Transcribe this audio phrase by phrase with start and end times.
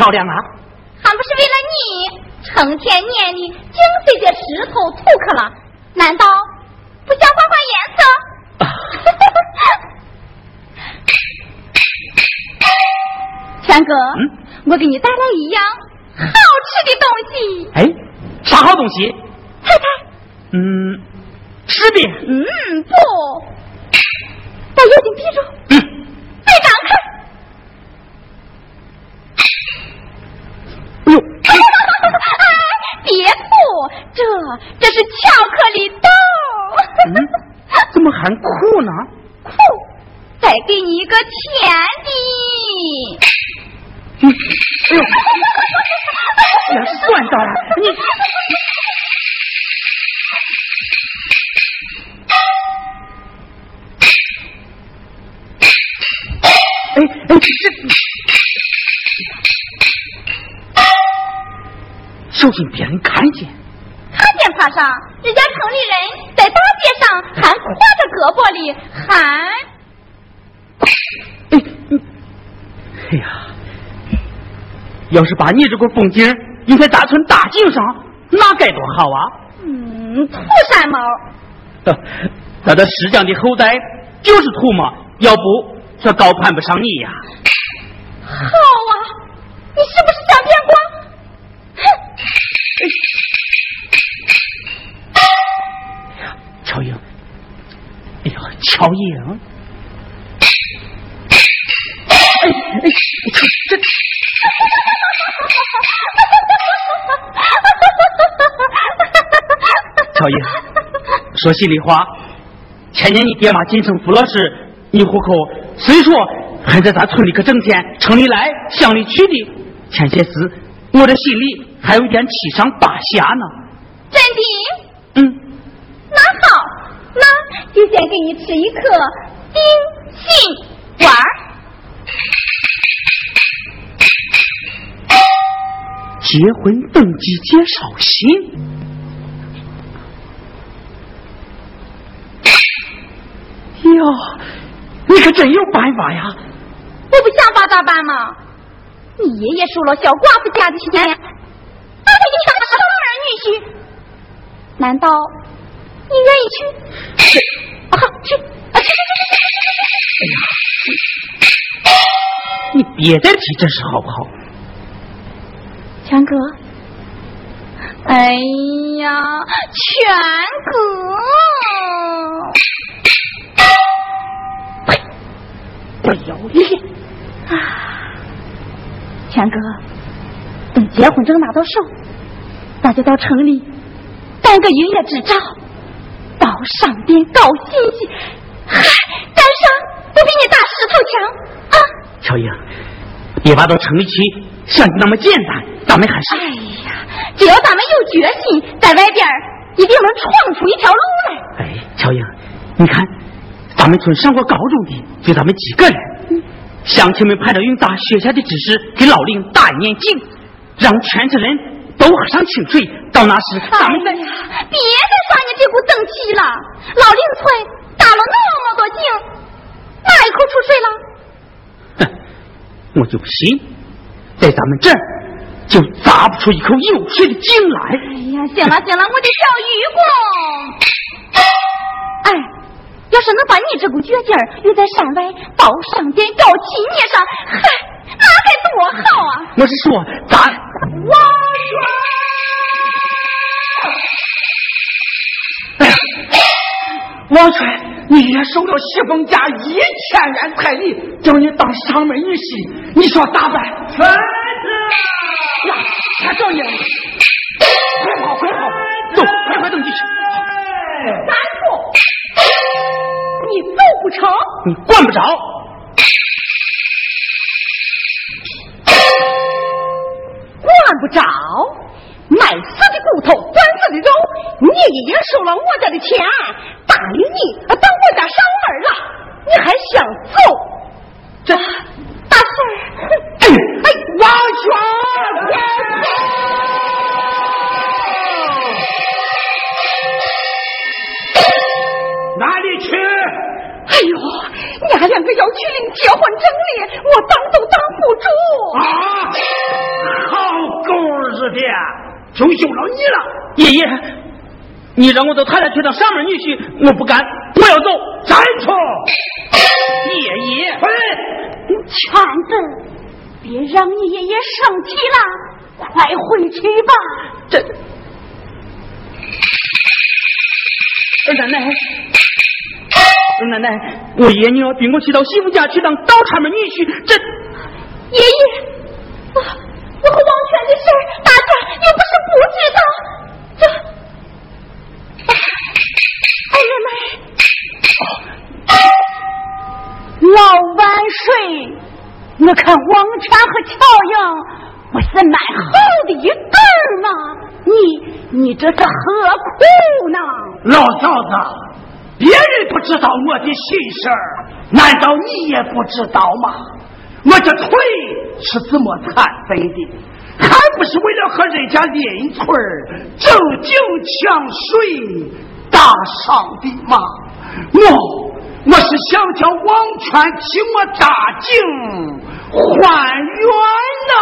[0.00, 0.34] 漂亮啊？
[1.04, 1.84] 还不是为了你，
[2.42, 4.40] 成天念你精髓的石
[4.72, 5.52] 头土克了，
[5.92, 6.24] 难道
[7.04, 8.00] 不想换换颜色？
[13.60, 13.92] 全哥，
[14.72, 15.62] 我给你带来一样
[16.16, 16.24] 好
[16.64, 17.34] 吃的东西。
[17.74, 17.84] 哎，
[18.42, 19.14] 啥好东西？
[19.62, 19.84] 猜猜。
[20.52, 20.58] 嗯，
[21.66, 22.02] 吃饼。
[22.26, 22.90] 嗯，不，
[24.74, 25.42] 把眼睛闭住。
[25.68, 25.76] 嗯。
[26.46, 26.96] 再张开。
[33.02, 33.50] 别哭，
[34.14, 34.22] 这
[34.78, 35.08] 这是巧
[35.42, 36.08] 克力豆。
[37.06, 37.08] 嗯，
[37.92, 38.92] 怎么还哭呢？
[39.42, 39.50] 哭，
[40.40, 41.26] 再给你一个甜
[42.04, 42.08] 的。
[44.22, 44.98] 嗯，哎呦，
[46.36, 46.40] 哎
[46.74, 47.88] 呀，算到了，你。
[56.42, 56.98] 哎哎，
[57.28, 57.42] 这。
[62.32, 63.46] 小心别人看见，
[64.12, 64.88] 看见怕啥？
[65.22, 65.94] 人家城里人
[66.34, 67.62] 在大街上还挎
[67.98, 69.08] 着胳膊里喊。
[70.80, 71.54] 哎，
[73.10, 73.24] 哎呀，
[75.10, 76.34] 要是把你这个风景
[76.64, 77.84] 印在大村大井上，
[78.30, 79.18] 那该多好啊！
[79.64, 80.40] 嗯，土
[80.72, 80.98] 山猫。
[82.64, 83.74] 咱这石匠的后代
[84.22, 85.42] 就是土嘛，要不
[85.98, 87.10] 这高攀不上你呀。
[88.24, 88.92] 好啊，
[89.76, 90.19] 你是不是
[98.80, 99.38] 曹颖，
[102.00, 102.08] 哎
[102.40, 102.88] 哎，
[103.34, 103.76] 这，
[110.14, 110.36] 乔英，
[111.36, 112.02] 说心里话，
[112.92, 115.34] 前年你爹妈进城服了时，你户口
[115.76, 116.14] 虽说
[116.64, 119.46] 还在咱村里可挣钱，城里来乡里去的，
[119.90, 120.30] 前些时
[120.94, 123.44] 我这心里还有一点七上八下呢。
[124.10, 124.40] 真的？
[125.20, 125.36] 嗯。
[126.10, 126.16] 那
[126.48, 126.56] 好，
[127.14, 127.20] 那
[127.72, 128.80] 就先给你吃一颗
[129.52, 129.62] 定
[130.16, 130.24] 心
[131.00, 131.08] 丸。
[136.20, 138.28] 结婚登记介绍信。
[143.82, 144.04] 哟，
[145.06, 146.22] 你可真有办法呀！
[147.10, 148.36] 我不想法咋办嘛？
[149.18, 153.44] 你爷爷收了小寡妇家的钱，那就你当生儿女婿，
[154.78, 155.08] 难道
[156.10, 156.58] 你愿意去？
[157.16, 157.38] 去
[157.90, 158.34] 啊，去！
[158.34, 159.42] 啊，去去去去
[160.16, 160.20] 去！
[160.20, 160.36] 哎呀，
[162.74, 164.14] 你别再提这事好不好？
[166.04, 166.34] 全哥，
[168.06, 168.32] 哎
[168.98, 169.22] 呀，
[169.78, 169.80] 全
[170.66, 170.70] 哥，
[176.02, 176.58] 不要脸！
[177.48, 177.52] 啊，
[179.30, 179.56] 全哥，
[180.74, 181.70] 等结婚证拿到手，
[182.82, 183.62] 咱就到城里
[184.42, 185.34] 办个营业执照，
[186.40, 186.48] 到
[186.80, 188.08] 上边搞信息，
[188.66, 188.82] 嗨，
[189.34, 189.62] 干啥
[190.12, 191.12] 不比你大石头强
[191.70, 191.76] 啊？
[192.20, 192.50] 乔英，
[193.44, 194.12] 别把到城里去。
[194.66, 196.36] 像你那么简单，咱们还是……
[196.36, 196.46] 哎
[196.84, 197.06] 呀，
[197.36, 199.26] 只要咱们有决心，在外边
[199.76, 200.98] 一定能闯出一条路
[201.28, 201.64] 来。
[201.64, 202.24] 哎，乔英，
[202.76, 203.04] 你看，
[203.76, 206.42] 咱们村上过高中的就咱们几个人，
[206.84, 210.22] 乡亲们派着用打学校的指示给老林打一年井，
[210.78, 211.58] 让全村人
[212.00, 212.80] 都喝上清水。
[213.12, 214.10] 到那时，咱们再……
[214.10, 216.42] 别再耍你这股正气了！
[216.96, 217.44] 老林村
[217.98, 218.98] 打了那么多井，
[220.02, 220.88] 哪一口出水了？
[221.98, 222.00] 哼，
[222.96, 223.60] 我就不信。
[224.38, 224.96] 在咱们这儿
[225.68, 227.78] 就砸不出一口有水的井来。
[227.92, 230.00] 哎呀，行了行了，我的小愚公。
[232.24, 232.32] 哎，
[233.10, 237.68] 要是能把你这股倔劲儿用在山外到上边搞企业上，嗨，
[238.18, 239.32] 那该多好啊！
[239.56, 239.90] 我是说，
[240.28, 240.34] 咱
[241.06, 241.12] 王
[245.78, 245.82] 全，
[247.30, 247.58] 王全，
[248.08, 250.82] 你也收了西风家一千元彩礼，
[251.22, 253.62] 叫你当上门女婿，你说咋办？
[253.90, 254.14] 孙子
[255.68, 255.74] 呀，
[256.24, 256.66] 他找你了，
[258.02, 258.58] 快跑快跑，
[259.14, 259.96] 走，快快登记去。
[261.26, 261.62] 站住！
[263.50, 264.18] 你走不成？
[264.66, 265.20] 你管不着。
[271.00, 271.20] 不着？
[272.30, 274.08] 卖死的骨头，管死的肉。
[274.60, 274.72] 你爷
[275.12, 276.08] 爷收了我家的钱，
[276.86, 278.88] 答应你等我家上门了，
[279.46, 280.38] 你还想走？
[281.44, 281.56] 这
[282.28, 282.54] 大婶。
[283.82, 283.86] 哎，
[284.20, 284.22] 王
[284.60, 284.64] 全，
[292.38, 292.88] 哪里去？
[293.88, 294.14] 哎呦，
[294.82, 296.70] 你两个要去领结婚证哩，
[297.04, 298.24] 我当都当不住。
[298.78, 298.80] 啊！
[300.28, 300.32] 好
[300.86, 300.90] 狗
[301.28, 301.58] 日的，
[302.32, 303.16] 就由了你了，
[303.56, 303.80] 爷爷，
[304.94, 307.20] 你让我到他家去当上门女婿，我不干，
[307.56, 307.90] 我要走，
[308.24, 308.70] 站住！
[310.14, 310.18] 爷
[310.54, 310.88] 爷，回，
[311.86, 312.50] 强子。
[313.42, 315.16] 别让你爷爷生气了，
[315.78, 316.92] 快回去吧。
[317.48, 317.58] 这
[321.28, 321.58] 二奶奶，
[323.40, 323.68] 二奶奶，
[324.16, 328.42] 我爷你要逼我去到媳妇家去当倒插门女婿，这爷爷，
[329.34, 330.84] 我我和王权的事
[331.22, 332.80] 大家又不是不知道。
[333.60, 333.62] 这
[336.50, 336.88] 二奶奶，
[340.34, 340.36] 老
[340.76, 340.80] 万
[341.24, 341.28] 岁。
[342.40, 343.76] 我看王全和乔
[344.08, 344.14] 英
[344.92, 345.68] 不是蛮好
[346.06, 346.56] 的一对
[347.02, 347.06] 吗？
[347.64, 347.72] 你
[348.30, 350.18] 你这是何苦呢？
[350.64, 351.32] 老嫂子，
[352.18, 353.52] 别人不知道我的心
[353.92, 354.08] 事，
[354.70, 356.54] 难道你也不知道吗？
[357.24, 357.68] 我这腿
[358.40, 359.88] 是怎么残废的？
[360.38, 360.48] 还
[360.78, 362.46] 不是为了和人家邻村
[363.18, 363.72] 争井
[364.06, 365.30] 抢水
[365.70, 365.78] 打
[366.24, 366.98] 赏的吗？
[367.74, 368.30] 我。
[368.62, 369.58] 我是想叫王
[369.98, 371.08] 权替我打
[371.40, 371.48] 井
[372.52, 372.60] 还
[373.16, 373.50] 原
[374.10, 374.12] 呐。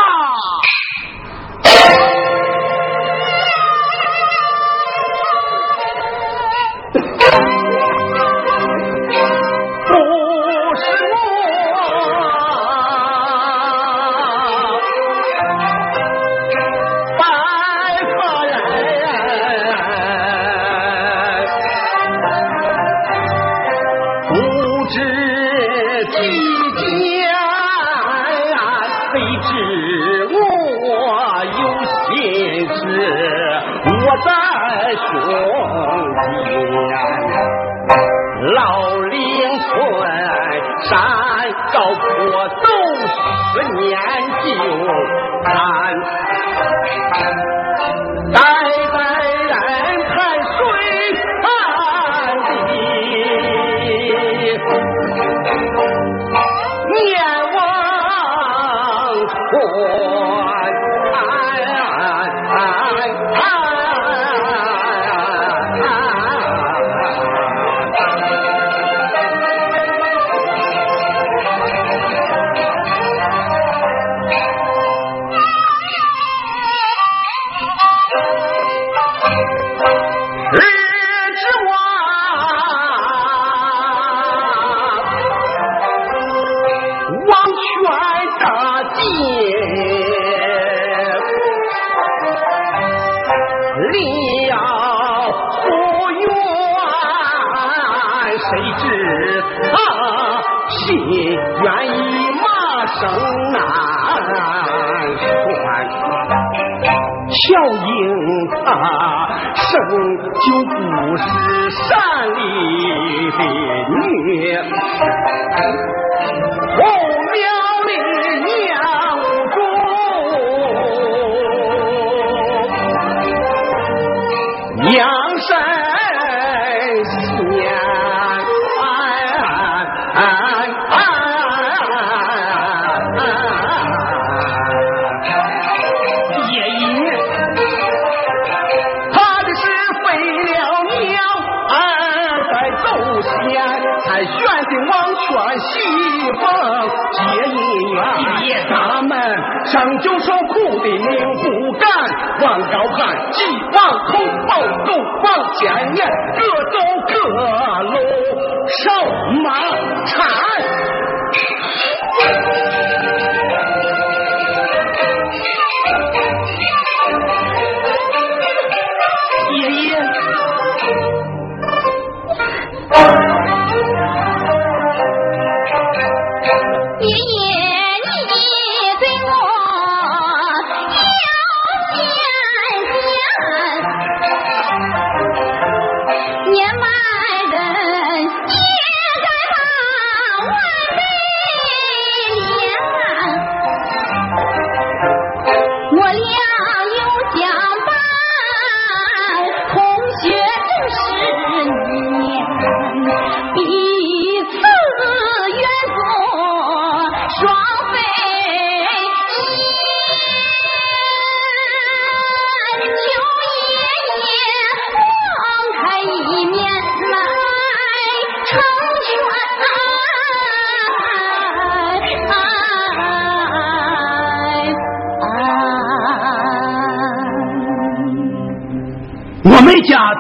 [149.79, 151.07] 上就受苦的命
[151.41, 151.89] 不干，
[152.43, 154.19] 望高攀，既往后
[154.49, 154.51] 报
[154.85, 154.91] 够
[155.23, 155.63] 望前
[155.95, 156.05] 撵，
[156.37, 156.41] 各
[156.73, 157.15] 走各
[157.85, 157.95] 路，
[158.67, 158.83] 少
[159.45, 159.47] 马
[160.05, 160.17] 缠。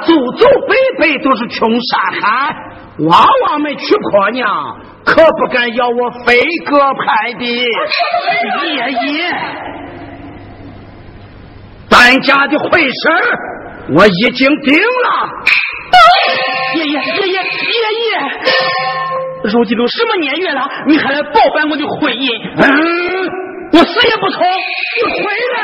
[0.02, 2.54] 祖祖辈辈都是穷山汉，
[3.08, 7.44] 娃娃们娶婆娘可不敢要我飞鸽派的。
[7.44, 8.76] 爷
[9.12, 9.30] 爷，
[11.88, 13.08] 咱家的婚事
[13.96, 15.28] 我已经定了。
[16.74, 17.40] 爷爷，爷爷，爷爷，
[19.44, 22.28] 如今都什么年月了，你还来包办我的婚姻？
[22.56, 22.68] 嗯，
[23.72, 24.42] 我死也不从。
[24.96, 25.58] 你回来，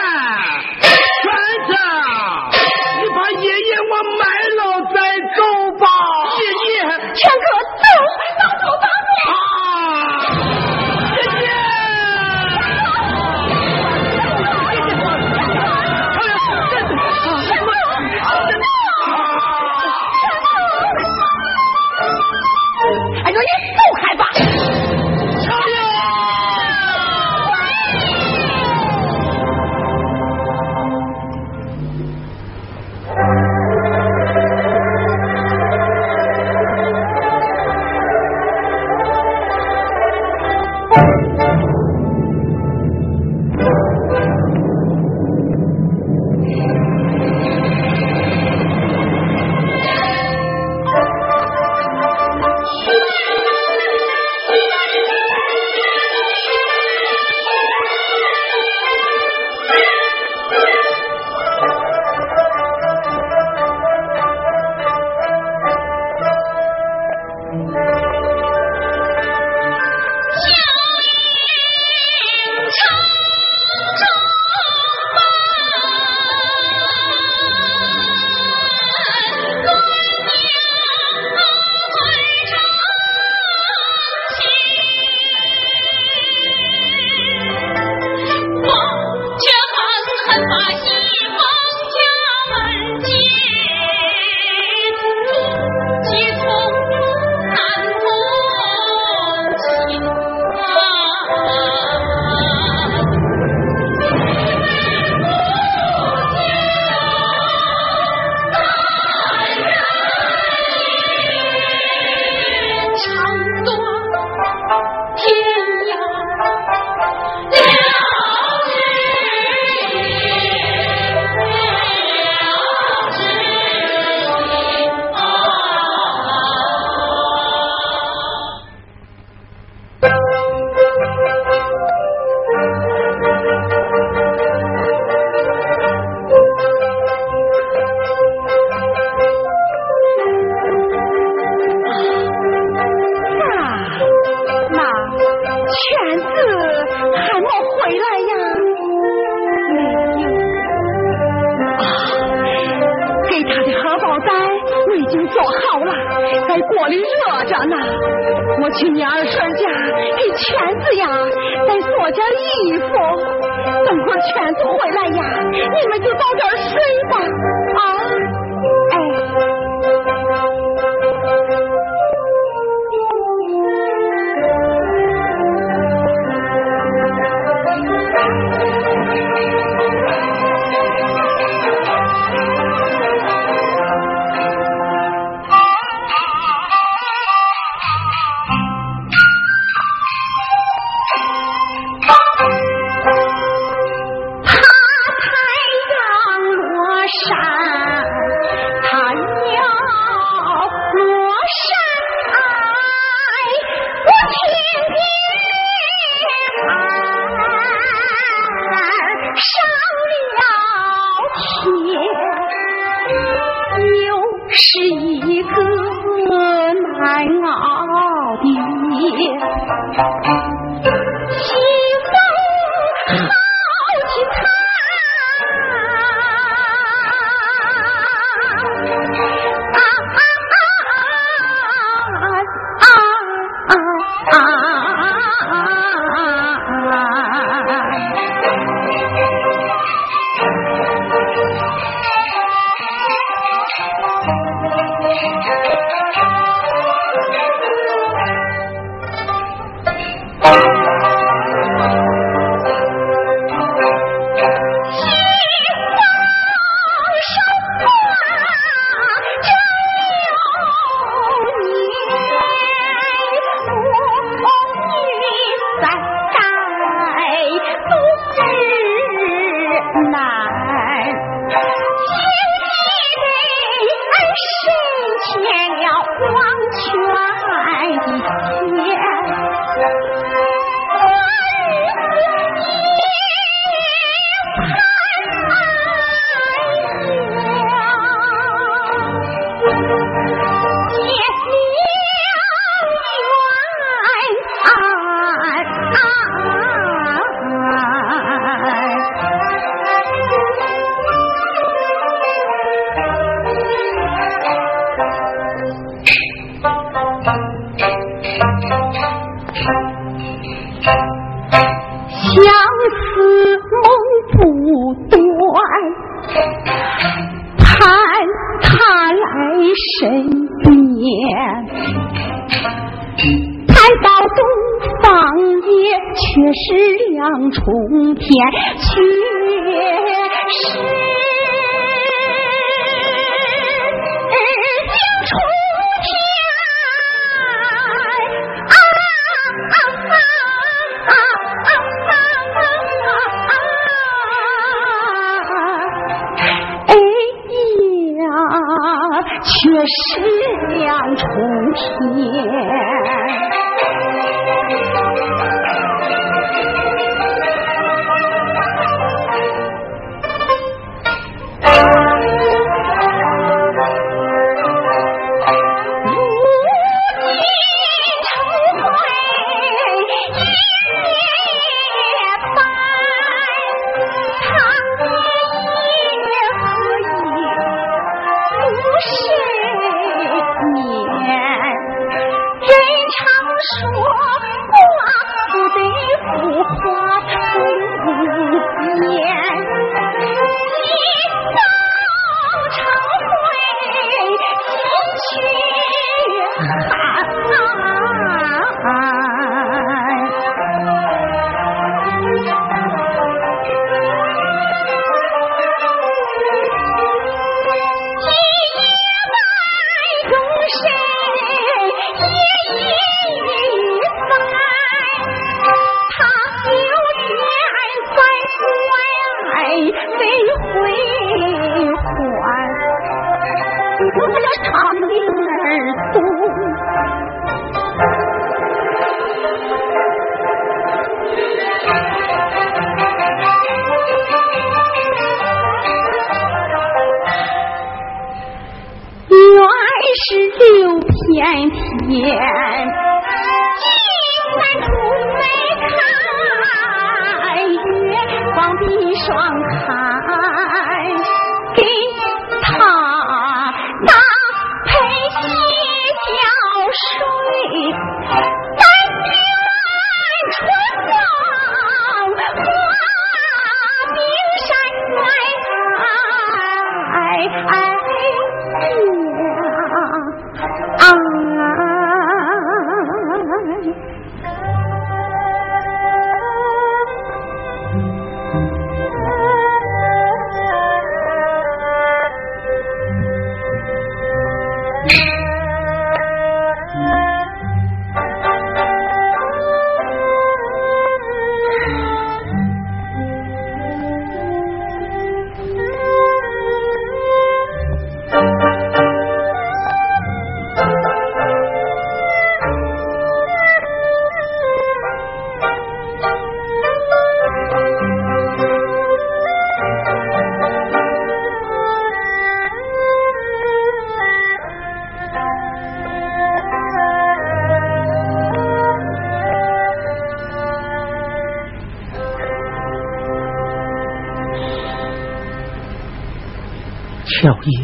[527.44, 527.83] 小爷，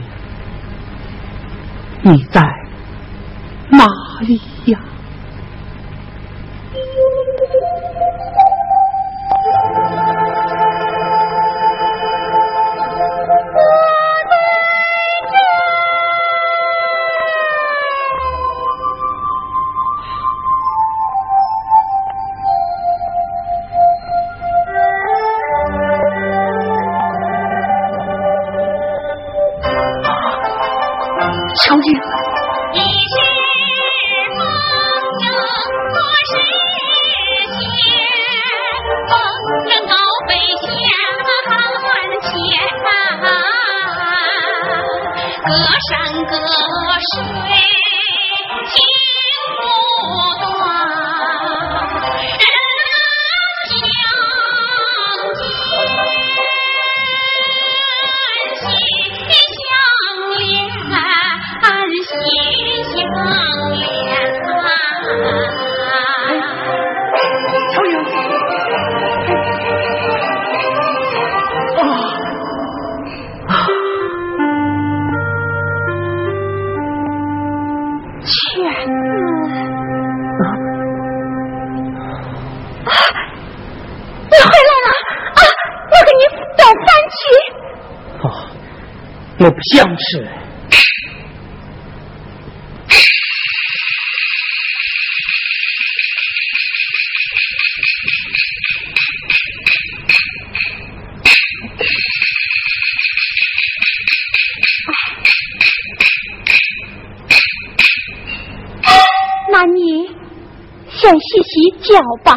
[111.01, 112.37] 先洗洗脚吧。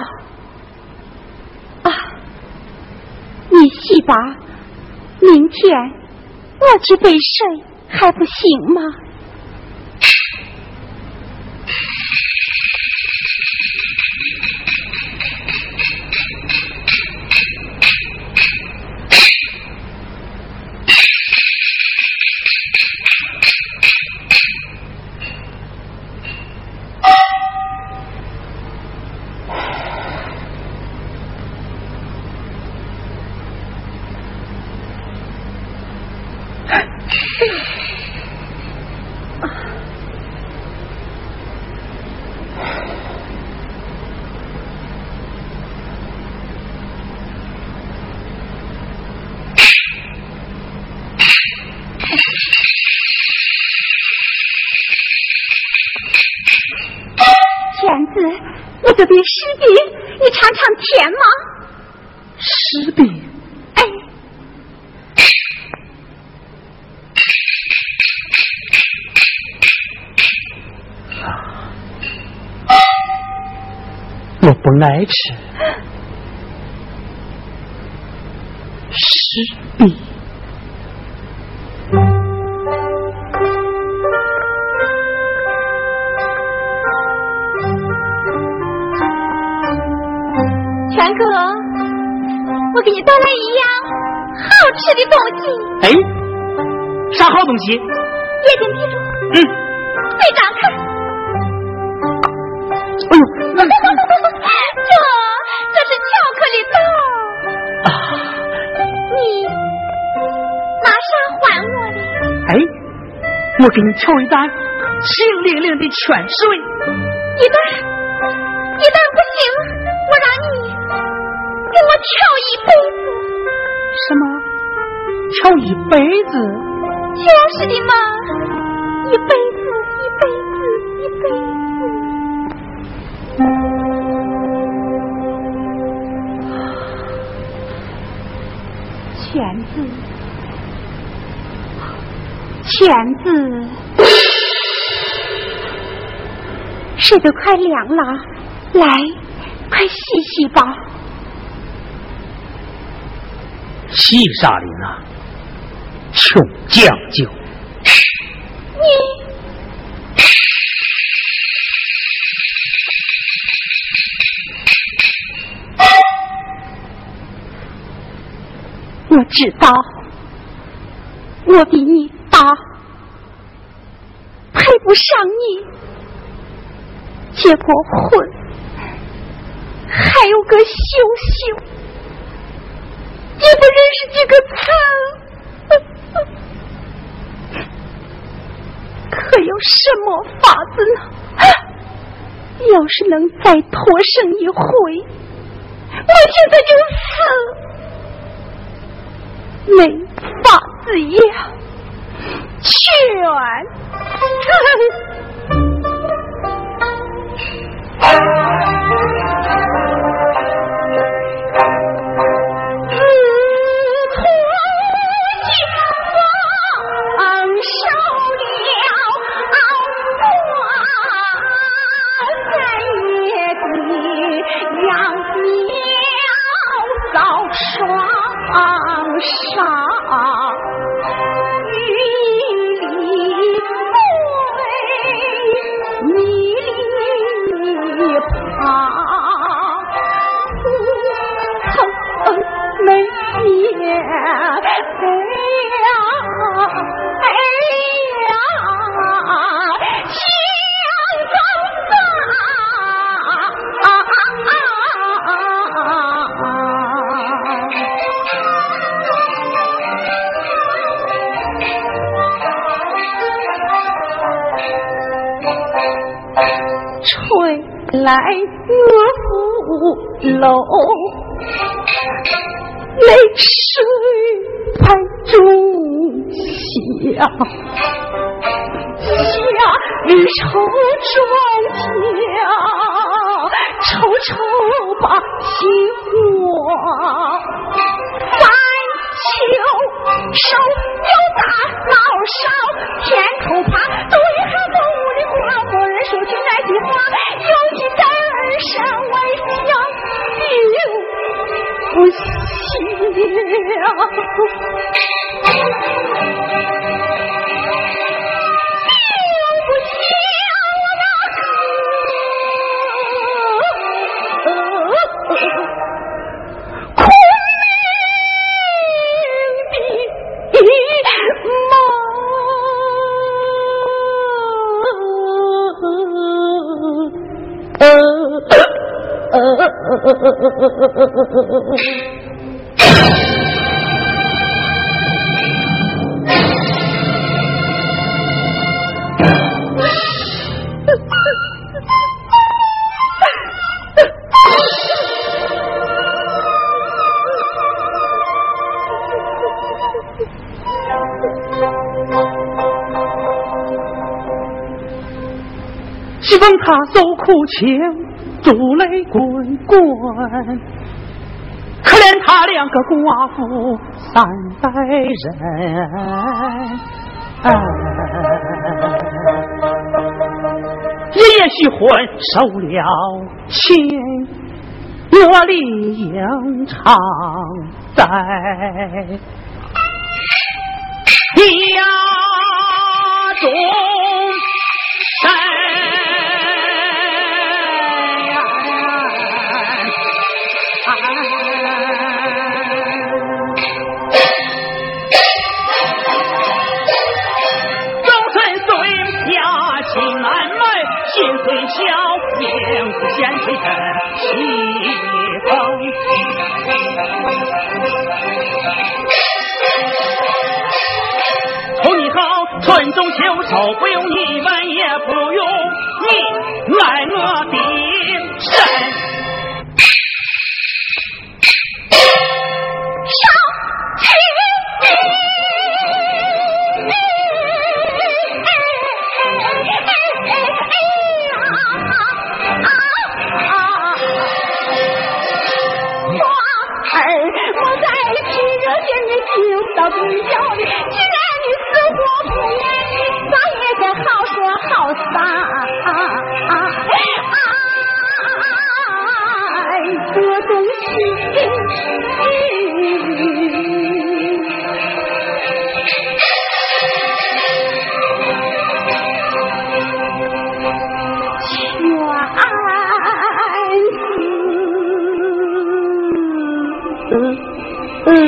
[1.83, 1.91] 啊，
[3.49, 4.15] 你洗吧，
[5.19, 5.77] 明天。
[6.61, 8.81] 我去背水还不行吗？
[74.83, 75.82] 来吃。
[113.63, 116.59] 我给你挑一担清零零的泉水，
[117.39, 117.57] 一担
[118.75, 119.39] 一担不行，
[120.09, 120.67] 我让你
[121.71, 122.11] 给我挑
[122.43, 123.07] 一辈子。
[124.03, 124.23] 什么？
[125.31, 125.95] 挑一辈
[126.29, 126.35] 子？
[147.13, 148.01] 水都快凉了，
[148.73, 148.87] 来，
[149.69, 149.93] 快洗
[150.25, 150.63] 洗吧。
[153.91, 154.97] 洗啥哩呢？
[156.11, 157.29] 穷讲究。
[158.73, 158.81] 你，
[169.15, 169.71] 我知道，
[171.45, 172.41] 我比你大，
[174.51, 175.63] 配不上你，
[177.43, 178.31] 结过婚，
[179.89, 180.65] 还有个羞
[181.19, 181.57] 羞，
[183.37, 184.55] 也不认识几个词。
[189.11, 190.97] 可有什么法子呢？
[192.73, 194.63] 要是能再脱生一回，
[195.91, 196.71] 我现在就
[199.67, 199.79] 死，没
[200.43, 200.47] 法
[200.85, 201.51] 子呀，
[203.21, 203.65] 来
[270.43, 270.49] 楼，
[272.99, 273.47] 泪水
[274.79, 274.83] 在
[275.31, 275.33] 中
[276.33, 277.23] 下，
[278.99, 279.31] 下
[280.05, 280.41] 日愁
[281.13, 281.15] 妆
[356.21, 358.02] 希望他受苦情。
[358.43, 359.21] 珠泪滚
[359.65, 359.79] 滚，
[361.83, 363.39] 可怜他两个寡妇
[364.13, 364.23] 三
[364.61, 365.23] 代人。
[371.13, 371.79] 爷爷许婚
[372.33, 372.71] 受了
[373.47, 373.71] 亲，
[375.11, 375.51] 我理
[375.97, 376.11] 应
[376.65, 376.75] 常
[377.95, 377.99] 在。
[381.35, 381.79] 家
[412.61, 414.52] 春中秋收，不用你们，
[468.05, 468.05] 嗯。
[468.05, 468.27] 嗯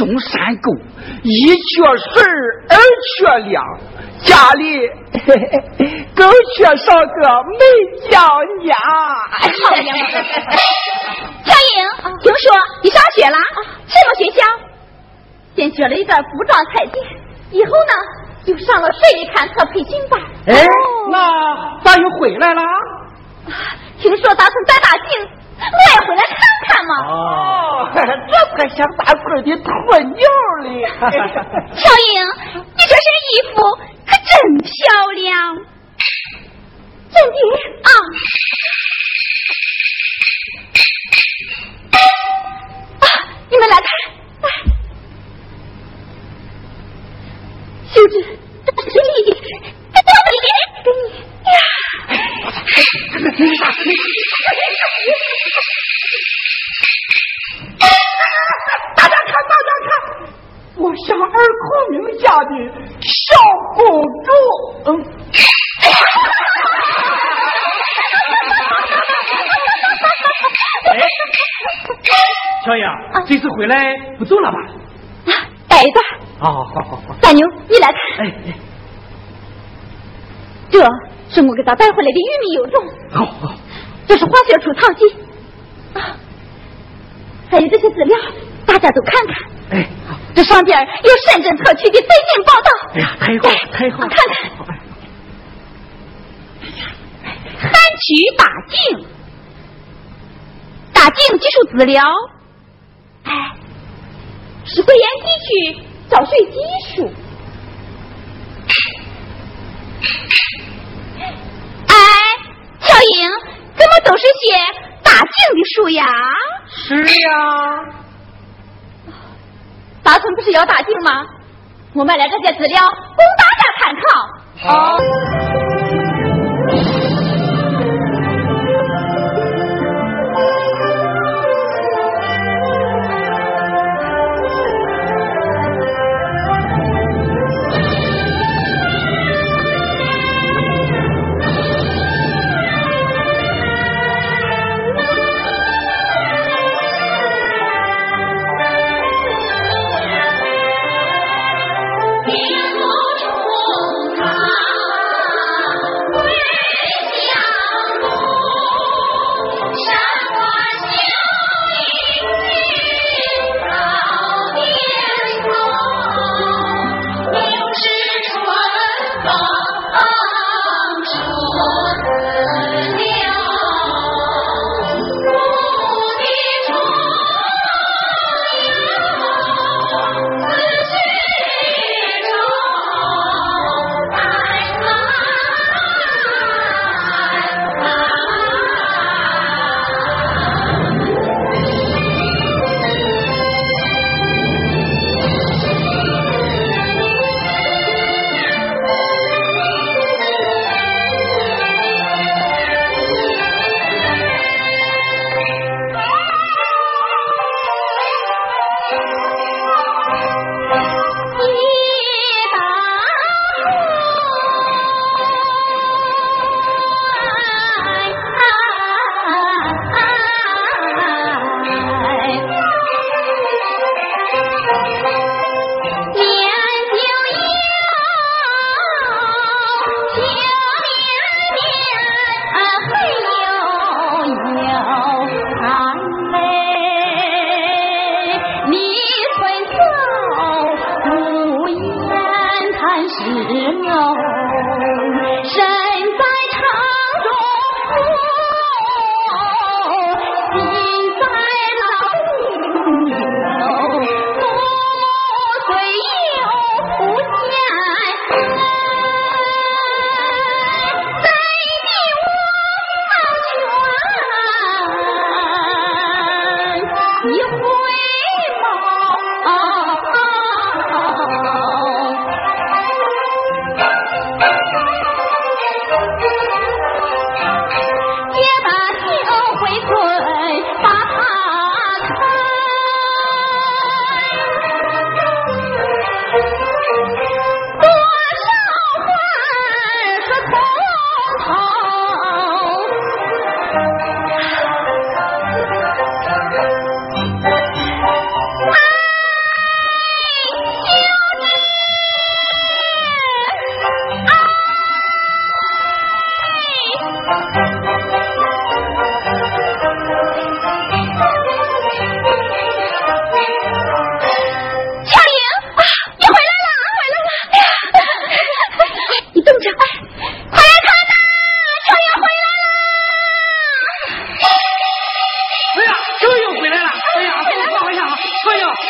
[0.00, 0.72] 穷山沟，
[1.22, 2.22] 一缺水
[2.70, 3.62] 二缺粮，
[4.22, 4.88] 家里
[6.16, 6.26] 更
[6.56, 7.60] 缺少个美
[8.08, 8.16] 娇
[8.62, 8.72] 娘。
[11.44, 11.84] 小英，
[12.22, 12.48] 听说
[12.82, 13.36] 你上学了？
[13.88, 14.40] 什么学校？
[15.54, 16.94] 先学了一段服装裁剪，
[17.50, 17.92] 以后呢？
[18.46, 20.18] 就上了水利勘测培训班。
[20.46, 20.66] 哎，
[21.10, 22.62] 那咋又回来了？
[24.00, 25.04] 听说打算在大庆，
[25.60, 26.38] 我也回来看
[26.68, 26.92] 看嘛。
[27.06, 27.10] 哦，
[28.30, 29.58] 这才像大块的鸵
[30.14, 30.22] 鸟
[30.62, 30.68] 哩。
[31.74, 31.82] 小
[32.12, 32.14] 英，
[32.54, 33.56] 你这身衣服
[34.06, 34.28] 可真
[34.62, 34.68] 漂
[35.16, 35.28] 亮，
[37.10, 37.36] 真的
[37.82, 37.88] 啊。
[43.00, 43.04] 啊，
[43.50, 43.86] 你们来看。
[47.92, 48.14] 秀芝，
[48.64, 49.34] 这是你，
[49.92, 50.46] 这都是你，
[50.84, 51.02] 给你
[51.50, 51.52] 呀！
[58.96, 59.90] 大家看，大家看，
[60.76, 62.50] 我像二孔明家的
[63.02, 63.10] 小
[63.74, 63.78] 公
[64.24, 64.28] 主。
[64.86, 64.88] 嗯。
[70.86, 70.90] 哎，
[72.64, 72.84] 小英，
[73.30, 74.58] 这次回来不走了吧？
[75.68, 76.04] 待一段。
[76.40, 78.26] 好好好好，大牛，你来看。
[78.26, 78.54] 哎哎，
[80.68, 80.80] 这
[81.32, 82.84] 是我给他带回来的玉米油种。
[83.12, 83.54] 好好，
[84.08, 85.14] 这是化学除草剂。
[85.94, 86.16] 啊，
[87.48, 88.18] 还有这些资料，
[88.66, 89.36] 大家都看看。
[89.78, 92.68] 哎，好，这上边有深圳特区的最新报道。
[92.94, 94.50] 哎呀，太好太好，看看。
[97.60, 97.70] 汉
[98.00, 99.06] 区大境，
[100.92, 102.02] 大境技术资料。
[104.70, 105.26] 哎，是贵阳地
[105.76, 105.86] 区。
[106.10, 106.58] 造水技
[106.96, 107.08] 术，
[111.86, 111.94] 哎，
[112.80, 113.30] 小英，
[113.76, 114.58] 怎么都是些
[115.04, 116.04] 大景的树呀？
[116.66, 117.30] 是呀，
[120.02, 121.24] 大村不是要大景吗？
[121.94, 124.68] 我买了这些资料供大家参考。
[124.68, 125.59] 好。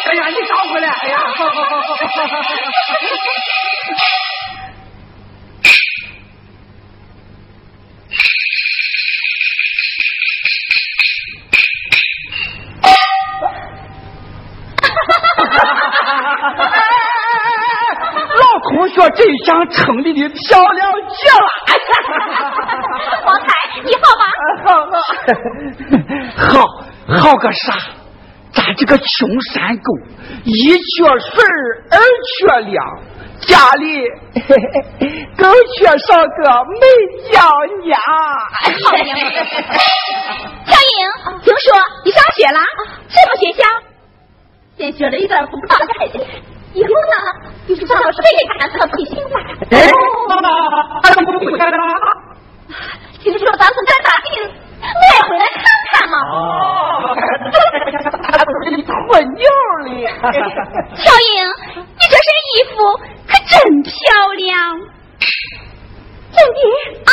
[0.04, 0.88] 哎呀，你找回来！
[0.88, 1.94] 哎呀，好好好好好。
[18.36, 21.46] 老同学真像城里的漂亮姐了。
[23.24, 23.46] 王太，
[23.84, 24.24] 你好吗？
[26.36, 27.74] 好，好，好个啥？
[28.80, 29.92] 咱这个穷山沟，
[30.44, 31.44] 一缺水
[31.90, 32.00] 二
[32.38, 32.98] 缺粮，
[33.40, 34.00] 家里
[35.36, 36.80] 更缺少个美
[37.30, 37.38] 娇
[37.84, 38.00] 娘。
[38.00, 39.16] 好娘！
[40.64, 40.96] 小英，
[41.42, 42.58] 听说你上学了？
[43.08, 43.64] 什么学校？
[44.78, 46.18] 先学了一段不大概的，
[46.72, 47.14] 以后呢，
[47.68, 48.22] 就是上了水
[48.58, 49.44] 干特培训班。
[49.72, 49.92] 哎，
[50.26, 50.48] 妈妈，
[51.38, 51.76] 回来了？
[53.22, 54.42] 听说咱们在大病，
[54.80, 55.62] 我也回来看
[55.92, 56.16] 看嘛。
[56.32, 57.14] 哦，
[58.76, 58.88] 你混
[59.34, 59.44] 牛
[59.84, 60.06] 哩！
[60.06, 61.34] 小英，
[61.74, 62.72] 你这身衣服
[63.26, 63.90] 可真漂
[64.36, 64.50] 亮，
[66.32, 66.58] 真的
[67.04, 67.10] 啊！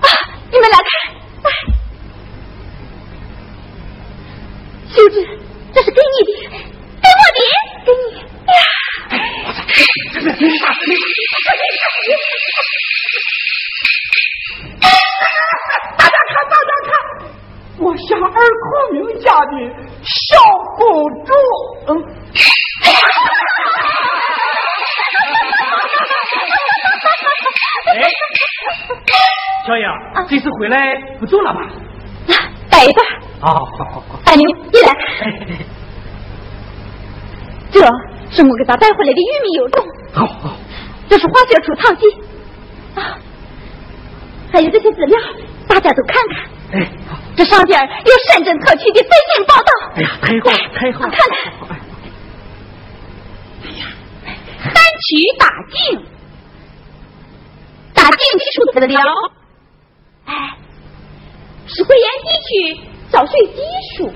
[0.00, 0.04] 啊，
[0.50, 0.88] 你们来看，
[1.44, 1.46] 来，
[4.88, 5.14] 秀芝，
[5.72, 7.38] 这是给你的，给我的，
[7.86, 8.02] 给你。
[8.46, 8.60] 哎呀！
[15.96, 16.90] 大家看，大家看，
[17.80, 19.52] 我像二孔明家的
[20.02, 20.38] 小
[20.76, 20.84] 公
[21.24, 21.32] 主。
[21.88, 21.90] 嗯。
[27.92, 27.98] 哎，
[29.66, 29.84] 小英，
[30.28, 31.60] 这次回来不走了吧？
[32.70, 33.06] 待一会儿。
[33.40, 34.20] 啊，好好好。
[34.24, 35.32] 大牛，你来看，
[37.72, 37.80] 这
[38.30, 39.84] 是我给他带回来的玉米油种。
[40.12, 40.56] 好好。
[41.08, 42.06] 这是化学除草剂
[42.94, 43.18] 啊，
[44.52, 45.18] 还有这些资料，
[45.68, 46.80] 大家都看看。
[46.80, 47.18] 哎，好。
[47.36, 49.70] 这上边有深圳特区的最新报道。
[49.94, 51.10] 哎呀，太好了，太好了！
[51.10, 51.38] 看看。
[53.62, 53.86] 哎呀，
[54.62, 56.04] 三区大境，
[57.94, 59.00] 大境技术资料。
[60.26, 60.34] 哎，
[61.66, 62.80] 是会沿地区
[63.10, 63.62] 造水技
[63.96, 64.12] 术。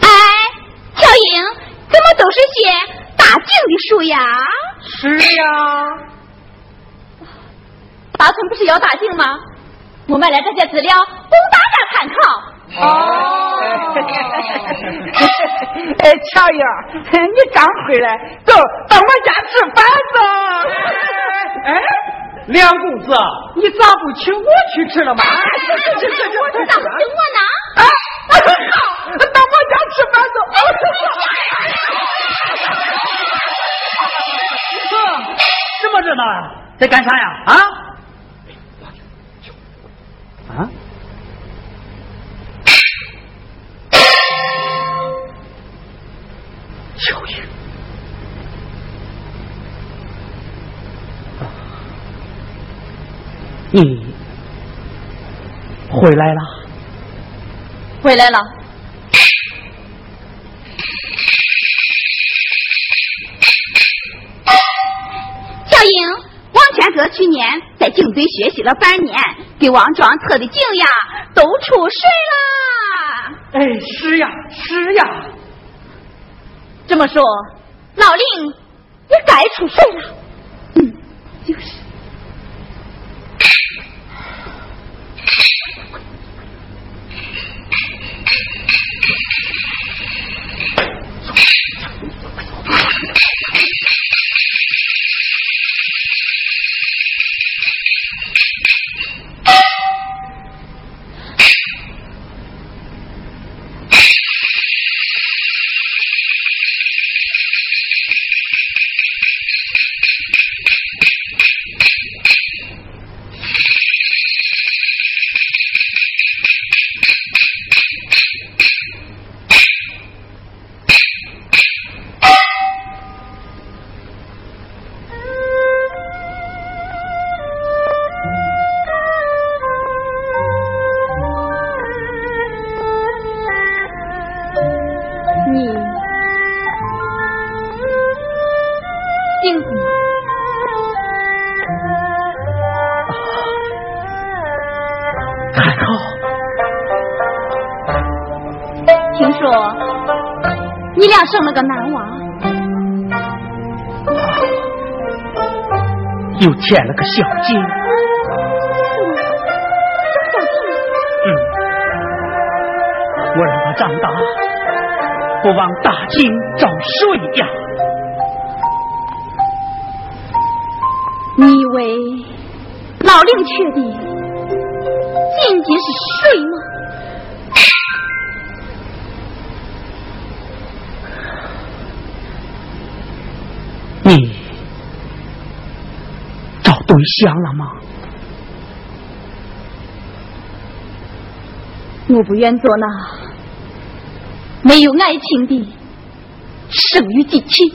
[0.00, 0.08] 哎，
[0.96, 1.42] 小英，
[1.90, 2.70] 怎么都是些
[3.32, 4.18] 大景的树呀？
[5.00, 5.42] 是呀。
[8.18, 9.24] 大村不是要大景吗？
[10.08, 12.14] 我买了这些资料供大家参考。
[12.84, 12.84] 哦。
[16.02, 16.58] 哎，乔英，
[16.92, 18.06] 你刚回来，
[18.44, 18.52] 走
[18.88, 19.76] 到我家吃饭
[20.12, 20.18] 走。
[21.64, 21.70] 哎，
[22.46, 23.12] 梁公子，
[23.56, 25.22] 你咋不请我去吃了吗？
[26.00, 27.38] 这这这这，咋不请我呢？
[27.76, 27.80] 啊，
[28.32, 28.36] 好，
[29.16, 30.36] 到我家吃饭走。
[34.90, 34.94] 哥，
[35.80, 36.50] 这么热闹呀？
[36.78, 37.24] 在干啥呀？
[37.46, 37.54] 啊？
[40.56, 40.68] 啊？
[46.96, 47.36] 小英，
[53.74, 53.80] 你
[55.90, 56.40] 回来了？
[58.02, 58.38] 回来了。
[65.64, 66.08] 小英，
[66.52, 67.48] 王全哥去年
[67.78, 69.18] 在警队学习了半年，
[69.58, 70.86] 给王庄测的井呀
[71.34, 73.32] 都出水啦。
[73.54, 73.60] 哎，
[73.98, 75.02] 是呀，是呀。
[76.86, 77.24] 这么说，
[77.96, 78.24] 老林
[79.08, 80.14] 也该出水了。
[80.74, 80.92] 嗯，
[81.46, 81.81] 就是。
[85.42, 85.98] 你幸福吗？
[85.98, 88.52] 还好。
[92.72, 93.71] 听说你俩生了个男娃，
[156.62, 157.60] 欠了个小金。
[163.34, 164.08] 我让他长大，
[165.42, 167.46] 不忘大金找睡呀。
[171.38, 171.96] 你以为
[173.00, 175.84] 老令确定仅仅是
[176.20, 176.54] 睡吗？
[186.92, 187.72] 找对象了吗？
[192.08, 192.86] 我不愿做那
[194.62, 195.72] 没有爱情的
[196.68, 197.72] 生育机器。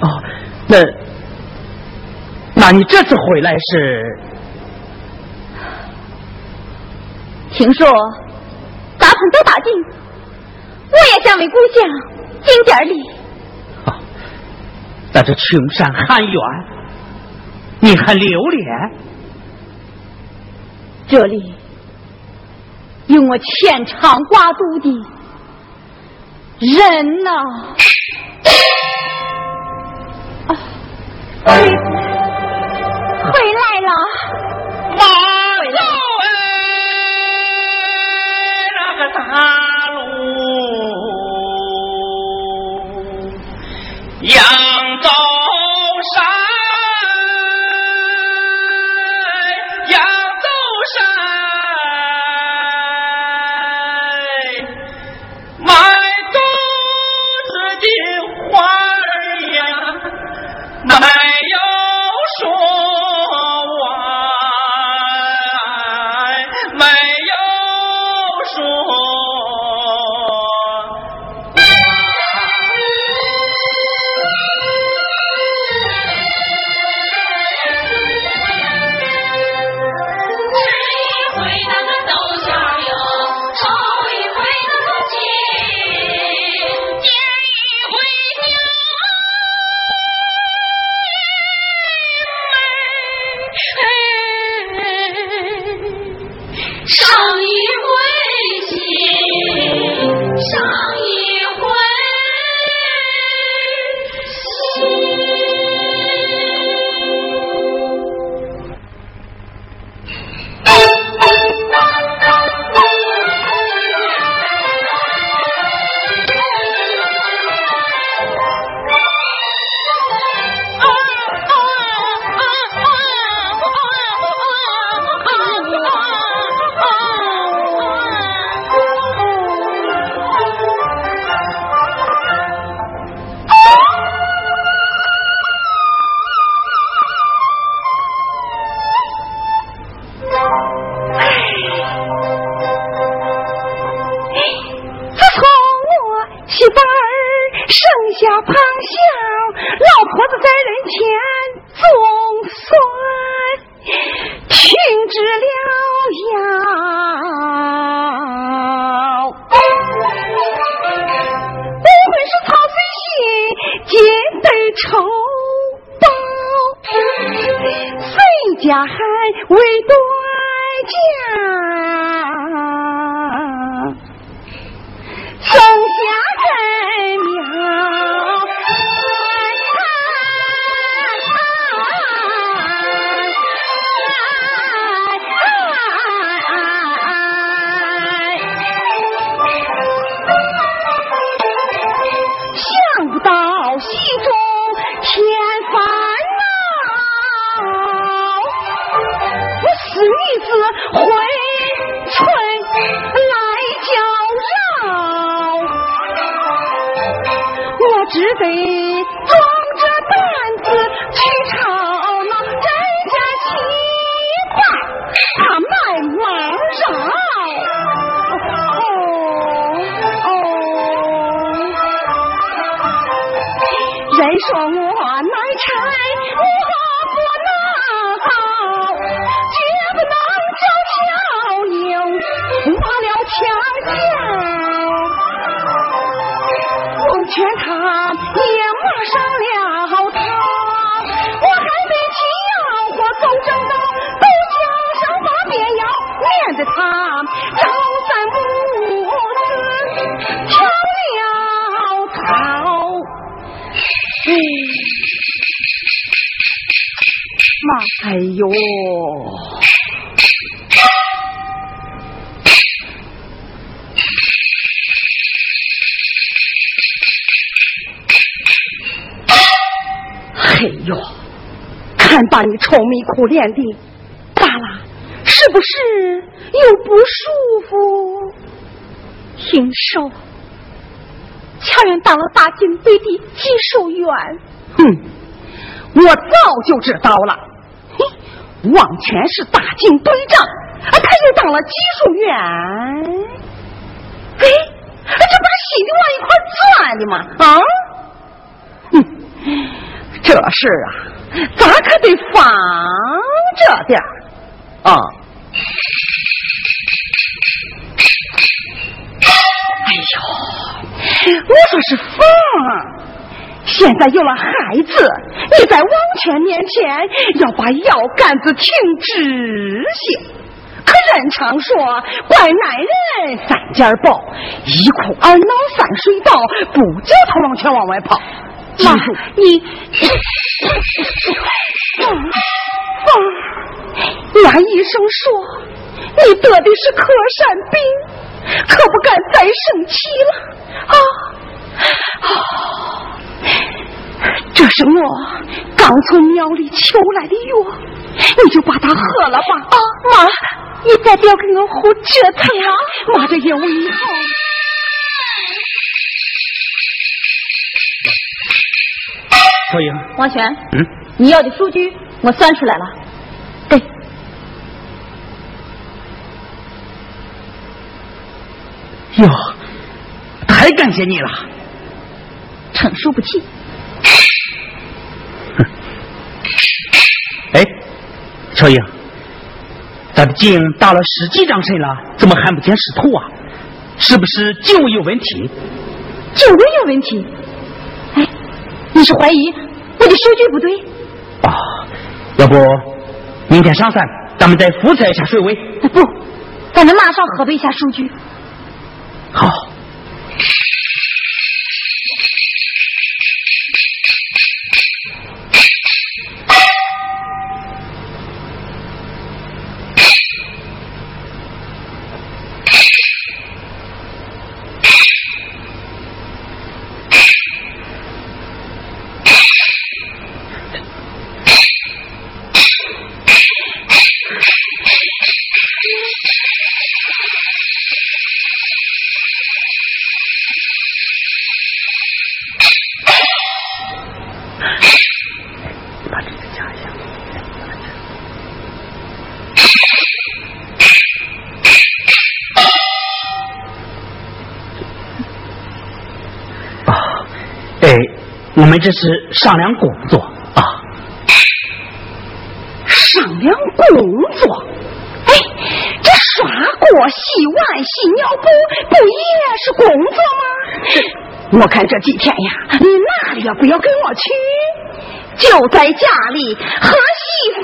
[0.00, 0.22] 哦，
[0.66, 0.78] 那，
[2.56, 4.18] 那你这次回来是？
[7.58, 7.88] 听说
[9.00, 9.72] 大鹏都打进，
[10.92, 11.84] 我也想为故乡
[12.40, 13.02] 尽点力。
[13.84, 13.98] 啊，
[15.10, 16.32] 在这穷山寒远，
[17.80, 18.64] 你还留恋？
[21.08, 21.52] 这里
[23.08, 25.04] 有我牵肠挂肚的
[26.60, 27.30] 人呐！
[30.46, 30.54] 啊，
[31.44, 31.50] 回
[33.52, 33.90] 来了，
[258.00, 258.46] 嘿呦，
[270.36, 270.96] 哎呦
[271.96, 273.76] 看把你愁眉苦脸的，
[274.36, 274.78] 咋啦？
[275.24, 276.22] 是不是
[276.52, 277.02] 又不舒
[277.68, 278.32] 服？
[279.38, 280.08] 听说
[281.60, 284.06] 乔元当了大警队的技术员，
[284.76, 284.86] 哼，
[285.96, 286.22] 我早
[286.64, 287.47] 就知道了。
[288.62, 290.46] 嘿，王全是大警队长，
[290.90, 292.34] 他又当了技术员。
[294.38, 294.44] 哎，
[295.06, 297.14] 这不是心里往一块钻的吗？
[297.38, 297.44] 啊？
[298.92, 298.94] 哼，
[300.22, 300.88] 这事啊，
[301.56, 302.36] 咱可得防
[303.56, 304.00] 着点
[304.82, 304.86] 啊！
[309.84, 310.16] 哎呦，
[311.48, 312.06] 我说是凤
[313.68, 314.42] 现在有了孩
[314.82, 314.92] 子，
[315.60, 315.90] 你在王
[316.22, 317.08] 权面前
[317.40, 318.64] 要把腰杆子挺
[318.98, 320.18] 直些。
[320.86, 321.76] 可人常说，
[322.28, 324.24] 怪男人三件宝，
[324.64, 326.32] 一哭二闹三睡倒，
[326.72, 328.18] 不叫他王权往外跑。
[328.84, 328.94] 妈，
[329.36, 329.60] 你
[331.98, 332.08] 凤
[333.04, 333.08] 凤，
[334.44, 335.20] 那医生说
[336.26, 337.78] 你得的是克山病。
[338.66, 340.30] 可不敢再生气了
[340.86, 340.94] 啊！
[342.22, 342.30] 啊，
[344.54, 344.92] 这是我
[345.76, 347.76] 刚从庙里求来的药，
[348.44, 349.54] 你就把它喝了吧。
[349.70, 349.76] 啊，
[350.12, 350.24] 妈，
[350.84, 352.00] 你再不要给我胡折
[352.34, 352.68] 腾啊！
[353.16, 353.96] 妈这药为你好。
[359.70, 360.86] 小英，王权，嗯，
[361.18, 362.84] 你要的数据我算出来了。
[363.68, 363.78] 对
[369.16, 369.28] 哟，
[370.46, 371.28] 太感谢你了，
[372.78, 373.42] 称数不起。
[377.52, 377.62] 哎，
[378.54, 378.76] 乔英，
[380.14, 383.26] 咱的井打了十几张针了，怎么还不见石头啊？
[383.96, 385.50] 是不是井位有问题？
[386.34, 387.26] 井位有问题？
[388.14, 388.24] 哎，
[388.92, 389.52] 你是怀疑
[389.98, 390.78] 我的数据不对？
[391.42, 391.52] 啊，
[392.36, 392.54] 要不
[393.48, 394.00] 明天上山，
[394.38, 395.52] 咱们再复测一下水位？
[395.88, 396.00] 不，
[396.72, 398.08] 咱们马上核对一下数据。
[399.32, 399.50] 好。
[448.78, 450.20] 们这是商量工作
[450.54, 450.62] 啊，
[452.86, 453.86] 商量工
[454.38, 454.64] 作。
[455.26, 455.32] 哎，
[456.00, 456.46] 这刷
[456.78, 458.46] 锅、洗碗、洗尿布，
[458.88, 459.22] 不也
[459.64, 461.60] 是工作吗？
[461.60, 462.86] 我看这几天呀，你
[463.26, 464.30] 哪里也不要跟我去，
[465.36, 467.60] 就在家里和媳妇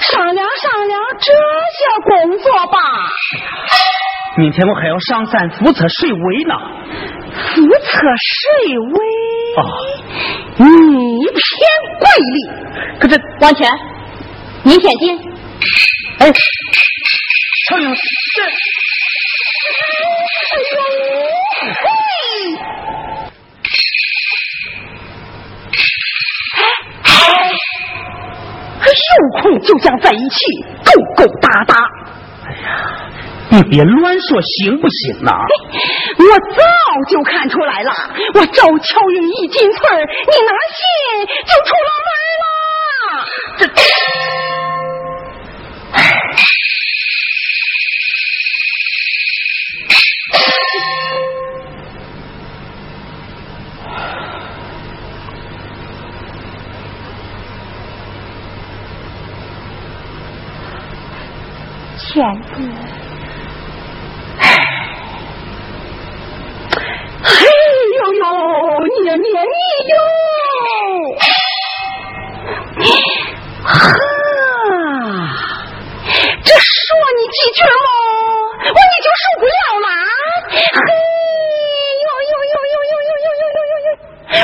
[0.00, 1.32] 商量商量这
[1.76, 2.78] 些工作吧。
[4.36, 6.54] 明天我还要上山复测水位呢。
[7.32, 8.96] 复测水位？
[9.56, 9.60] 啊，
[10.58, 10.64] 你
[11.26, 11.38] 偏
[11.98, 12.34] 贵哩！
[13.00, 13.68] 可这王权，
[14.64, 15.16] 明天见。
[16.18, 16.32] 哎，
[17.68, 17.94] 乔英，
[18.34, 18.48] 这，哎
[20.72, 20.78] 呦，
[21.74, 21.82] 嘿！
[28.80, 30.44] 哎哎，有空就想在一起
[30.84, 31.74] 勾勾搭搭。
[32.44, 32.66] 哎呀！
[33.52, 35.34] 你别乱说，行不行啊？
[36.18, 36.24] 我
[36.54, 36.62] 早
[37.08, 37.92] 就看出来了，
[38.34, 40.80] 我赵巧英一进村你拿信
[41.46, 42.10] 就出了门
[42.40, 42.44] 了。
[43.58, 43.62] 这，
[62.20, 62.44] 钱子。
[67.96, 68.04] 哟，
[68.84, 69.56] 你呀你呀你
[69.88, 69.94] 呦！
[73.64, 73.72] 呵，
[76.44, 77.72] 这说你几句喽，
[78.68, 79.88] 我你就受不了了。
[80.50, 80.60] 嘿，
[82.04, 83.88] 哟哟哟哟哟哟哟哟哟哟！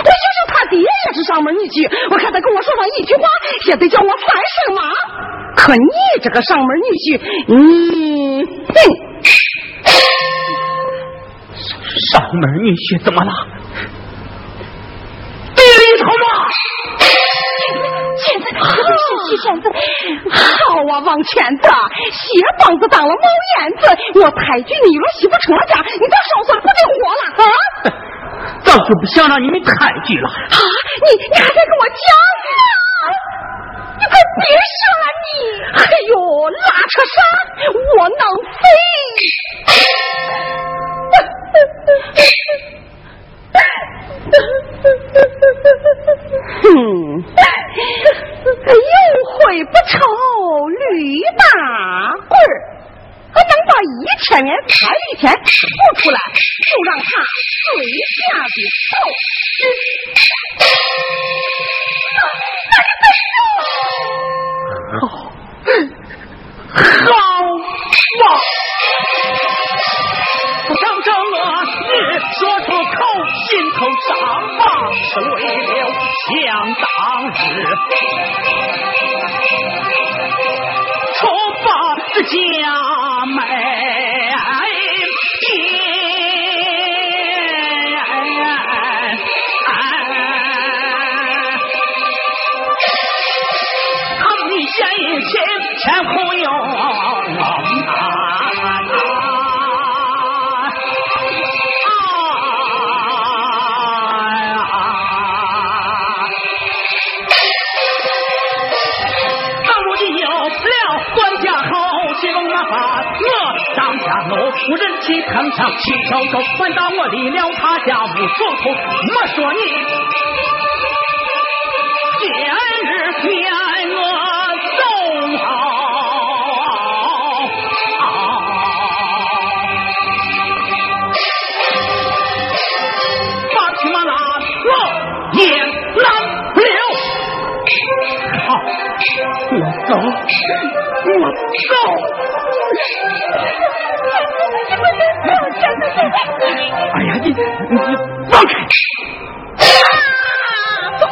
[0.00, 1.76] 我就说他爹也是上门女婿，
[2.10, 3.28] 我看他跟我说上一句话，
[3.68, 4.55] 也得叫我三声妈。
[5.66, 5.82] 可你
[6.22, 7.54] 这个上门女婿，你
[8.70, 8.72] 哼！
[12.12, 13.32] 上门女婿怎么了？
[15.56, 16.46] 地里头吗？
[18.22, 18.46] 仙子，
[19.26, 19.66] 谢仙子，
[20.30, 21.66] 好啊，王钱子，
[22.14, 23.26] 鞋帮子当了猫
[23.58, 23.90] 眼子，
[24.22, 27.50] 我抬举你了，媳妇成了家，你咋少算不得活了啊？
[28.62, 30.30] 早就不想让你们抬举了。
[30.30, 30.62] 啊，
[31.02, 31.98] 你你还得跟我讲
[32.54, 32.75] 啊！
[34.38, 34.44] 别
[34.76, 35.28] 说了你！
[35.76, 36.12] 哎呦，
[36.48, 36.60] 拉
[36.90, 37.18] 扯啥？
[37.72, 38.22] 窝囊
[38.60, 38.64] 废！
[46.62, 46.68] 哼，
[48.74, 48.94] 有
[49.32, 49.94] 悔不愁
[50.68, 50.80] 驴
[51.36, 51.42] 打
[52.28, 52.42] 滚儿。
[53.34, 55.44] 我等把一千元彩礼钱吐
[56.00, 56.18] 出来，
[56.64, 57.04] 就让他
[57.62, 58.56] 随下的
[64.98, 65.02] 好，
[66.76, 67.14] 好
[68.20, 68.24] 嘛！
[70.66, 71.34] 不想这恶
[71.92, 71.94] 语
[72.38, 72.98] 说出口，
[73.46, 73.76] 心头
[74.08, 74.08] 伤
[74.58, 74.62] 疤
[74.92, 75.34] 是为
[75.66, 75.70] 了
[76.24, 76.30] 想
[76.74, 76.84] 当
[77.30, 77.34] 日。
[81.14, 81.18] 出
[81.62, 81.66] 发
[82.14, 82.34] 的家
[114.56, 118.62] 家奴，无人气扛上七条狗，反倒我离了他家无所图，
[119.12, 119.60] 莫说你
[122.18, 122.90] 今日
[123.20, 123.24] 骗
[123.92, 123.98] 我
[124.76, 124.80] 走。
[138.46, 138.48] 好，
[139.52, 139.54] 我
[139.86, 139.90] 走，
[141.06, 141.74] 我走。
[146.94, 147.34] 哎呀，你你
[148.30, 148.52] 放开！
[150.98, 151.10] 就是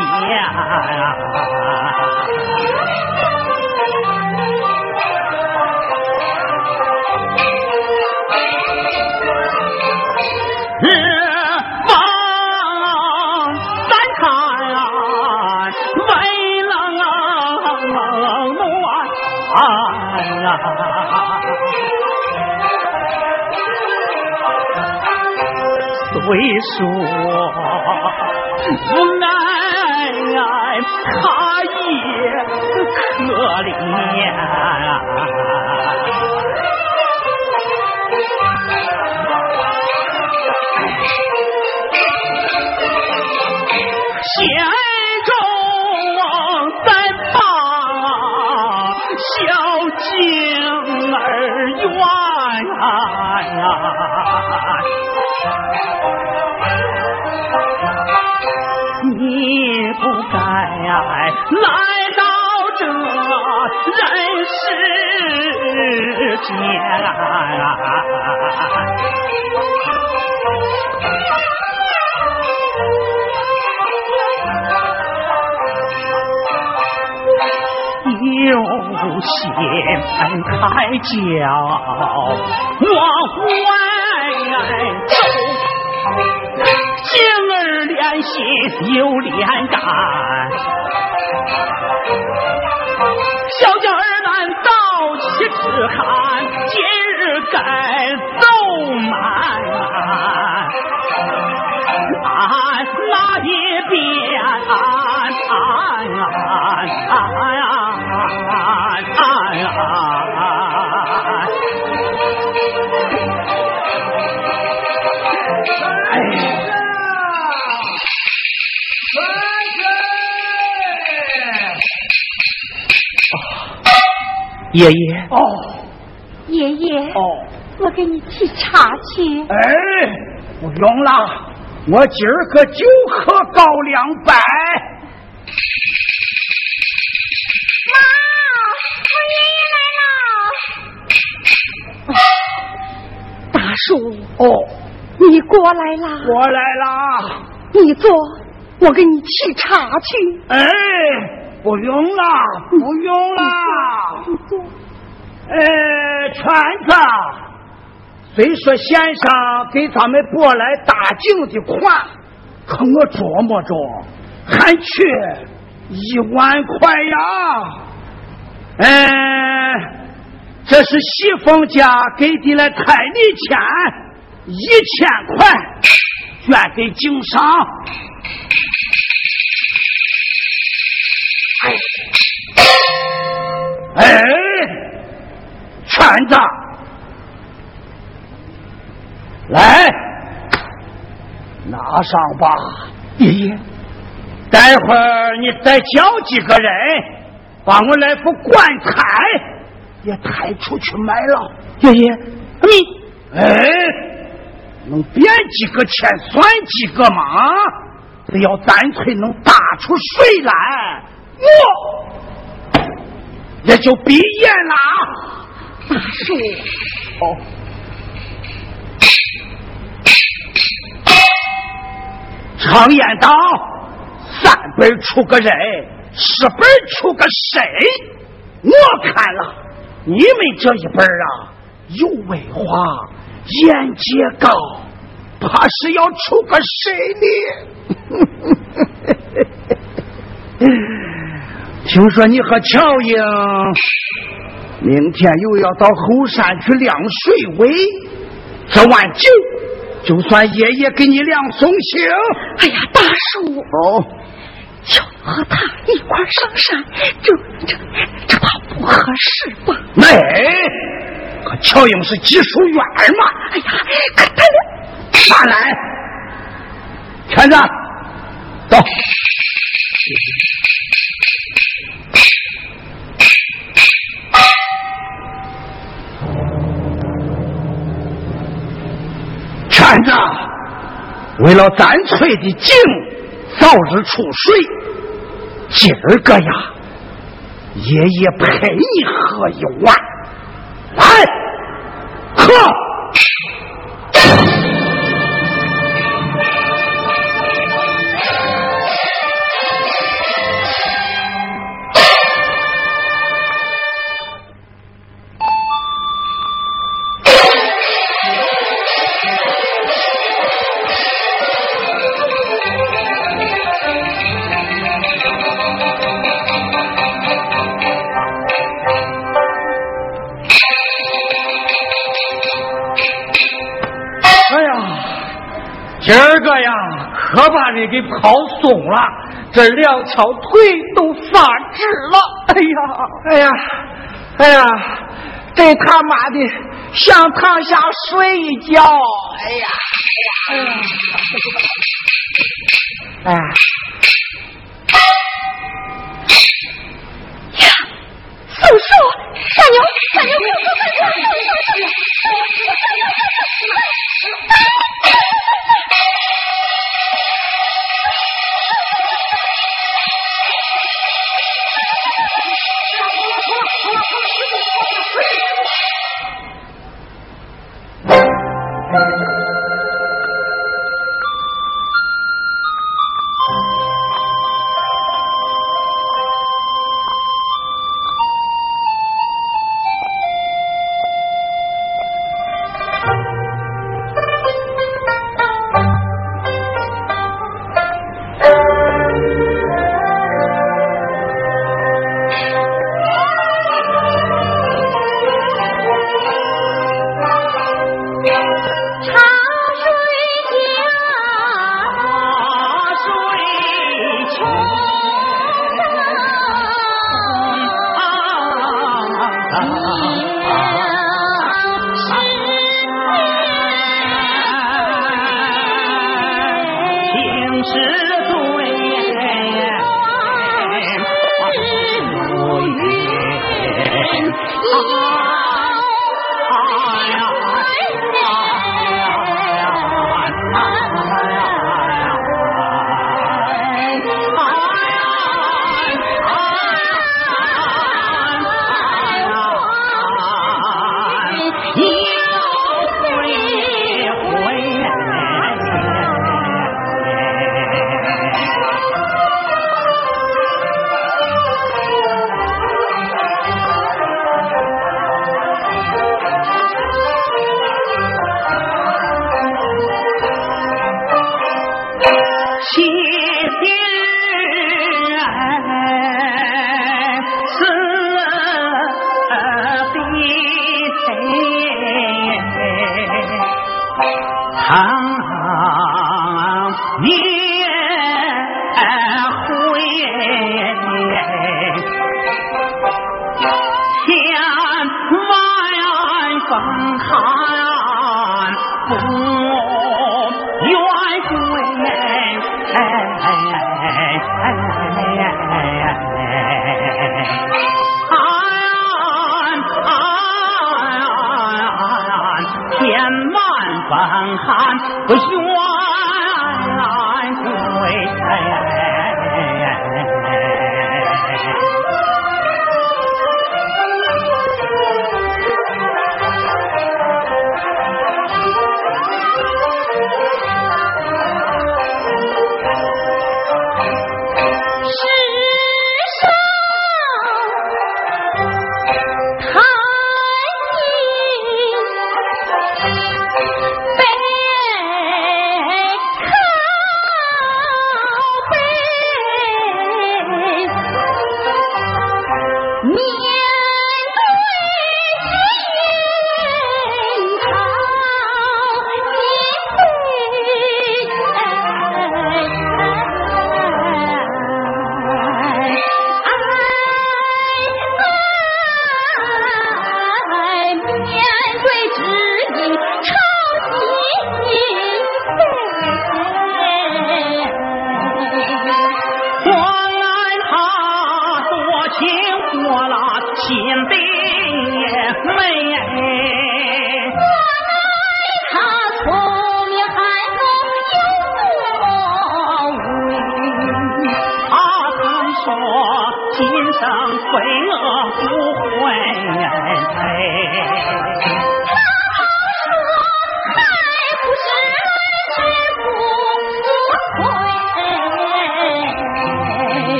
[26.26, 26.30] 会
[26.76, 26.78] 说
[28.68, 29.24] 无奈，
[31.22, 31.24] 他
[31.62, 31.86] 也
[32.90, 33.06] 可
[33.62, 33.68] 怜。
[44.26, 44.36] 想
[66.36, 66.60] 世间，
[78.40, 78.52] 有
[79.22, 79.22] 心
[80.44, 80.64] 开
[80.98, 81.12] 交
[82.80, 82.94] 往
[83.64, 83.68] 外
[85.06, 85.10] 走。
[87.02, 87.10] 情
[87.50, 87.54] 儿
[87.86, 88.34] 连心
[88.94, 89.36] 又连
[89.68, 89.74] 肝，
[93.60, 93.84] 小将
[95.72, 95.96] 只看，
[96.68, 96.74] 今
[97.18, 97.20] 日
[97.52, 97.56] 该
[98.40, 98.46] 走
[99.10, 99.14] 满，
[102.24, 102.34] 俺
[103.08, 103.46] 那一
[103.88, 103.96] 边？
[124.76, 125.40] 爷爷哦，
[126.48, 127.20] 爷爷哦，
[127.80, 129.40] 我给你沏茶去。
[129.48, 129.56] 哎，
[130.60, 131.10] 不用了，
[131.90, 134.34] 我今儿个就喝高粱白。
[137.88, 137.96] 妈，
[139.08, 140.04] 我爷爷来了。
[143.52, 143.88] 大叔，
[144.36, 144.44] 哦，
[145.18, 146.20] 你过来啦。
[146.28, 146.84] 我来啦。
[147.72, 148.12] 你坐，
[148.80, 150.08] 我给你沏茶去。
[150.48, 150.68] 哎。
[151.66, 152.22] 不用了，
[152.70, 153.42] 不用了。
[155.50, 155.58] 呃，
[156.32, 156.44] 圈
[156.86, 156.94] 子，
[158.36, 162.06] 虽说先生给咱们拨来大井的款，
[162.68, 163.74] 可我琢磨着
[164.46, 164.86] 还缺
[165.88, 167.16] 一万块呀。
[168.78, 168.86] 嗯，
[170.66, 173.58] 这是西凤家给的了彩礼钱
[174.46, 175.48] 一千块，
[176.46, 177.42] 捐给井上。
[183.96, 184.22] 哎，
[185.86, 186.36] 圈子，
[189.48, 189.88] 来
[191.66, 192.48] 拿上吧，
[193.18, 193.58] 爷爷。
[194.50, 196.70] 待会儿你再叫几个人，
[197.64, 198.92] 把我那副棺材，
[200.04, 201.52] 也抬出去卖了。
[201.80, 202.14] 爷爷，
[202.62, 202.68] 你
[203.34, 203.44] 哎，
[204.88, 207.22] 能变几个钱算几个嘛？
[208.28, 210.52] 只要干脆能打出水来。
[211.38, 211.44] 我
[213.64, 214.74] 也就闭眼了，
[215.88, 215.94] 大
[216.24, 216.34] 叔。
[217.20, 217.36] 哦，
[222.58, 223.30] 常言道，
[224.40, 225.52] 三本出个人，
[226.12, 226.60] 十本
[226.90, 227.62] 出个神。
[228.62, 228.70] 我
[229.02, 229.54] 看了
[230.04, 230.22] 你们
[230.58, 231.52] 这一辈啊，
[231.88, 233.08] 有文化，
[233.44, 234.04] 眼界
[234.38, 234.48] 高，
[235.40, 237.28] 怕是要出个神呢？
[241.88, 243.16] 听说你和乔英
[244.80, 247.68] 明天又要到后山去晾水尾，
[248.68, 249.28] 这碗酒
[250.04, 252.04] 就算爷爷给你量送行。
[252.58, 254.04] 哎呀，大叔哦，
[254.84, 255.56] 就和他
[255.86, 256.84] 一块上山，
[257.22, 257.32] 这
[257.66, 257.76] 这
[258.26, 259.74] 这怕不合适吧？
[259.94, 260.04] 没，
[261.44, 263.24] 可乔英是技术员嘛？
[263.52, 263.64] 哎呀，
[264.16, 264.58] 可他俩
[265.12, 265.54] 上来，
[267.28, 267.56] 圈子，
[268.68, 268.76] 走。
[279.68, 280.10] 圈子，
[281.40, 282.74] 为了咱村的井
[283.58, 284.58] 早日出水，
[285.68, 286.50] 今儿个呀，
[287.74, 289.94] 爷爷陪你喝一碗，
[290.96, 291.04] 来，
[292.34, 292.52] 喝。
[327.26, 328.96] 可把人给跑松了，
[329.52, 330.50] 这两条腿
[330.94, 331.40] 都发
[331.72, 331.82] 直
[332.12, 332.18] 了。
[332.46, 332.78] 哎呀，
[333.28, 333.48] 哎呀，
[334.38, 334.64] 哎呀，
[335.54, 336.38] 这他妈的
[336.92, 338.80] 想躺下睡一觉。
[338.80, 339.66] 哎呀，
[340.50, 340.64] 哎呀，
[343.24, 343.38] 哎呀，
[344.92, 344.94] 哎
[347.58, 347.66] 呀，
[348.48, 348.86] 松树，
[349.56, 349.74] 大牛，
[350.14, 351.34] 大牛，快快快快快
[351.66, 352.24] 快茶
[363.86, 365.95] I'm gonna put you in the fucking freezer!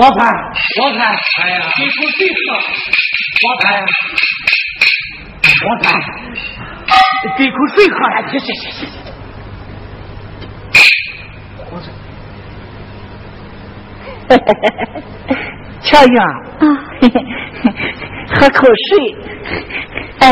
[0.00, 0.32] 我看，
[0.80, 1.00] 我看，
[1.42, 2.40] 哎呀，这口水喝，
[3.44, 3.62] 我看，
[5.66, 5.92] 我看，
[7.36, 8.82] 给口水喝了，行行行行。
[11.70, 11.86] 我说，
[15.82, 16.24] 乔英啊，
[18.34, 18.90] 喝口水，
[20.20, 20.24] 哎。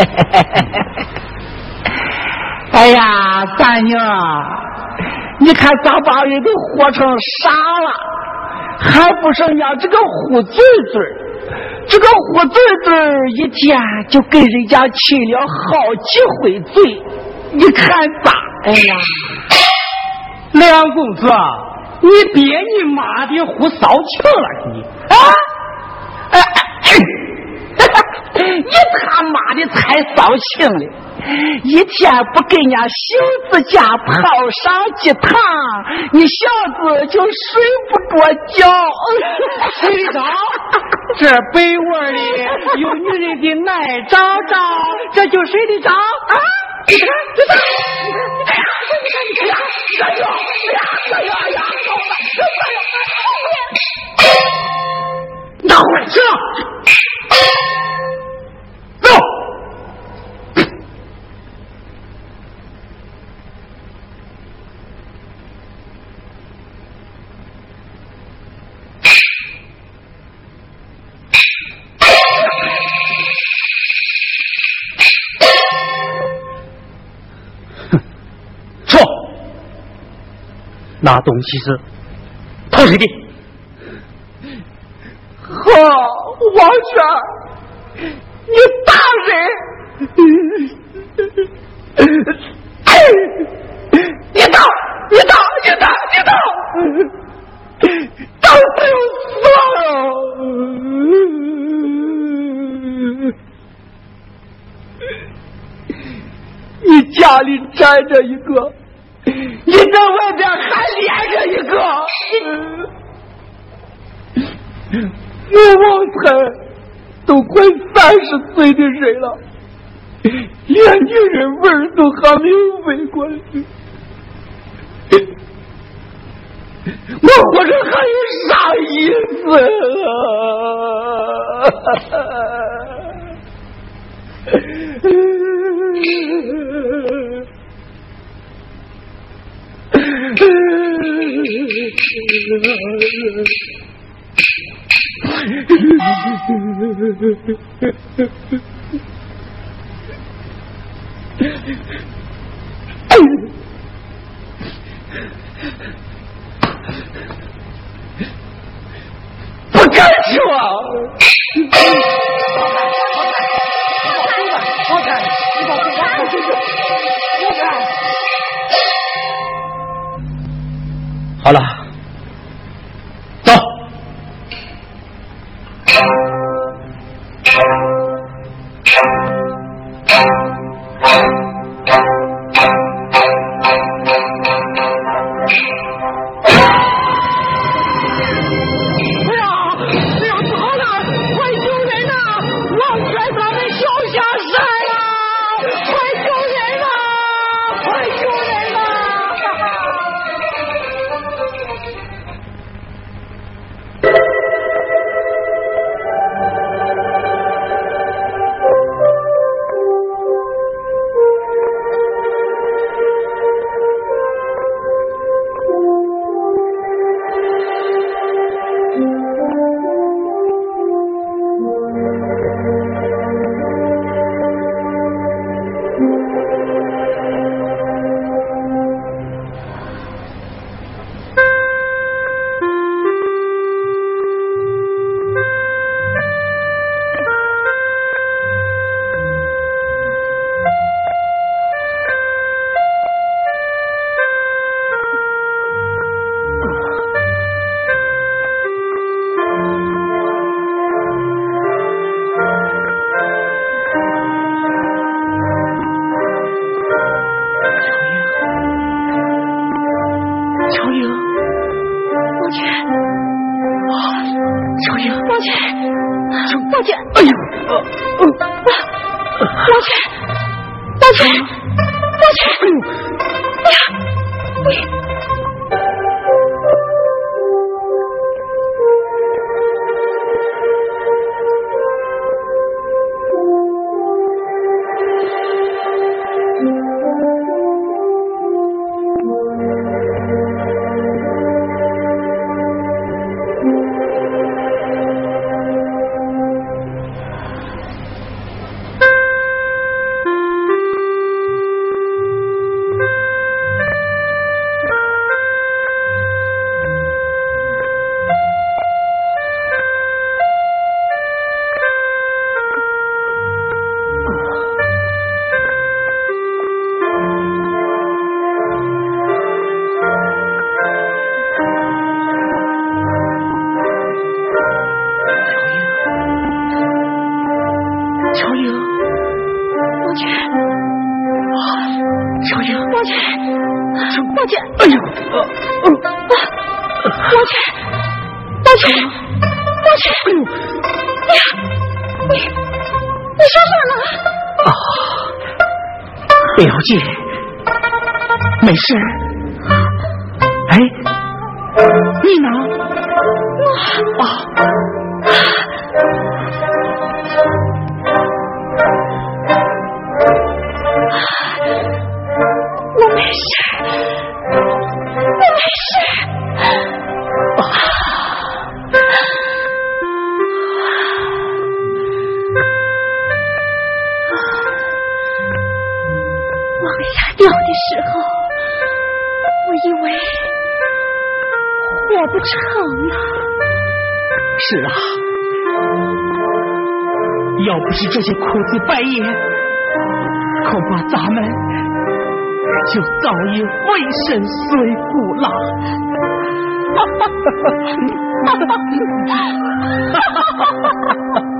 [2.72, 4.00] 哎呀，三娘，
[5.38, 7.06] 你看咱把人都活成
[7.42, 7.92] 啥了，
[8.78, 11.02] 还不剩下这个虎嘴嘴
[11.88, 12.94] 这个虎嘴嘴
[13.36, 13.78] 一天
[14.08, 17.02] 就跟人家亲了好几回嘴，
[17.52, 18.32] 你看咋？
[18.64, 18.96] 哎呀，
[20.52, 21.28] 梁公子，
[22.02, 25.14] 你别你妈的胡骚情了你啊！
[26.30, 26.40] 哎
[28.40, 30.84] 你他妈的才骚情了！
[31.64, 35.30] 一天不给人家小子家泡上几趟，
[36.12, 36.48] 你小
[36.82, 38.24] 子就睡不着
[38.56, 38.58] 觉。
[39.80, 40.20] 睡得着？
[41.18, 42.20] 这被窝里
[42.80, 44.18] 有女人的奶罩
[44.48, 44.56] 罩，
[45.12, 45.94] 这就睡得着啊？
[46.88, 47.06] 你看，
[47.36, 47.56] 你看，
[48.46, 48.62] 哎呀，
[49.02, 50.74] 你看，你看，哎呀，
[51.04, 51.84] 哎呀，哎呀，哎呀，哎
[54.30, 54.40] 呀，
[55.62, 56.40] 拿回去了。
[81.02, 81.80] 那东西是
[82.70, 83.29] 偷谁的？
[85.62, 85.68] 好，
[86.54, 86.58] 王
[86.88, 86.92] 全，
[88.46, 88.56] 你
[88.86, 88.90] 大
[89.26, 89.30] 人，
[94.32, 94.58] 你打，
[95.10, 96.32] 你打，你打，你打，
[98.40, 98.58] 打死
[99.42, 99.44] 我
[99.76, 99.80] 了！
[106.82, 107.78] 你家里站
[108.08, 108.72] 着一个。
[109.24, 111.72] 你在外边还连着一个，
[115.52, 116.20] 我旺财
[117.26, 117.52] 都快
[117.94, 119.26] 三十岁的人了，
[120.22, 122.56] 连女人味儿都还没有
[122.86, 123.26] 闻过，
[127.22, 128.14] 我活着还有
[128.48, 128.90] 啥意
[129.42, 129.42] 思
[130.06, 130.08] 啊？
[159.72, 160.36] 不敢说。
[161.52, 161.76] 放开，
[162.56, 162.78] 放开，
[163.14, 163.36] 放开，
[164.00, 165.08] 你把书放开，
[165.60, 166.46] 你把书放好就是，
[167.40, 167.62] 放开。
[171.44, 171.79] 好了。
[397.40, 399.24] 哈哈哈哈哈哈哈
[400.12, 401.50] 哈哈哈哈哈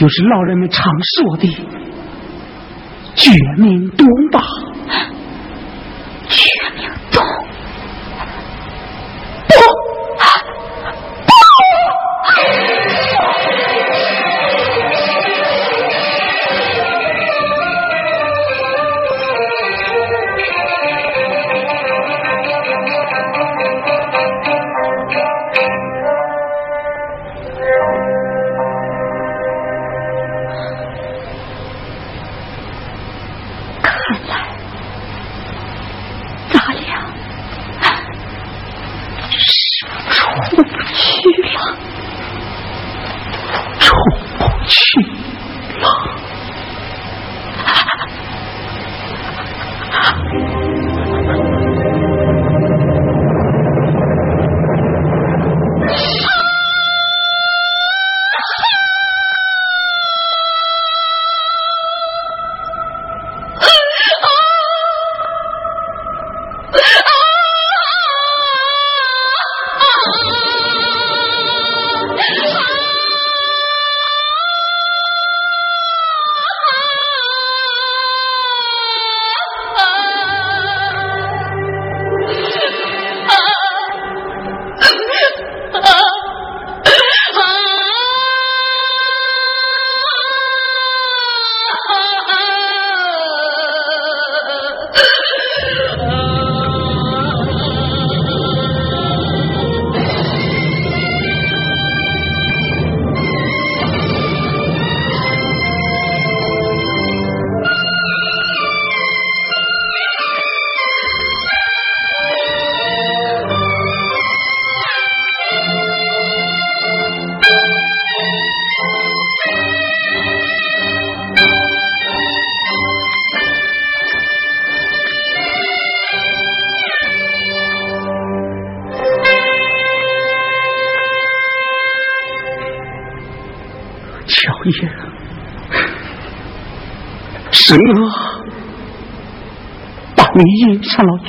[0.00, 1.46] 就是老人们常说的
[3.14, 4.40] 绝命毒霸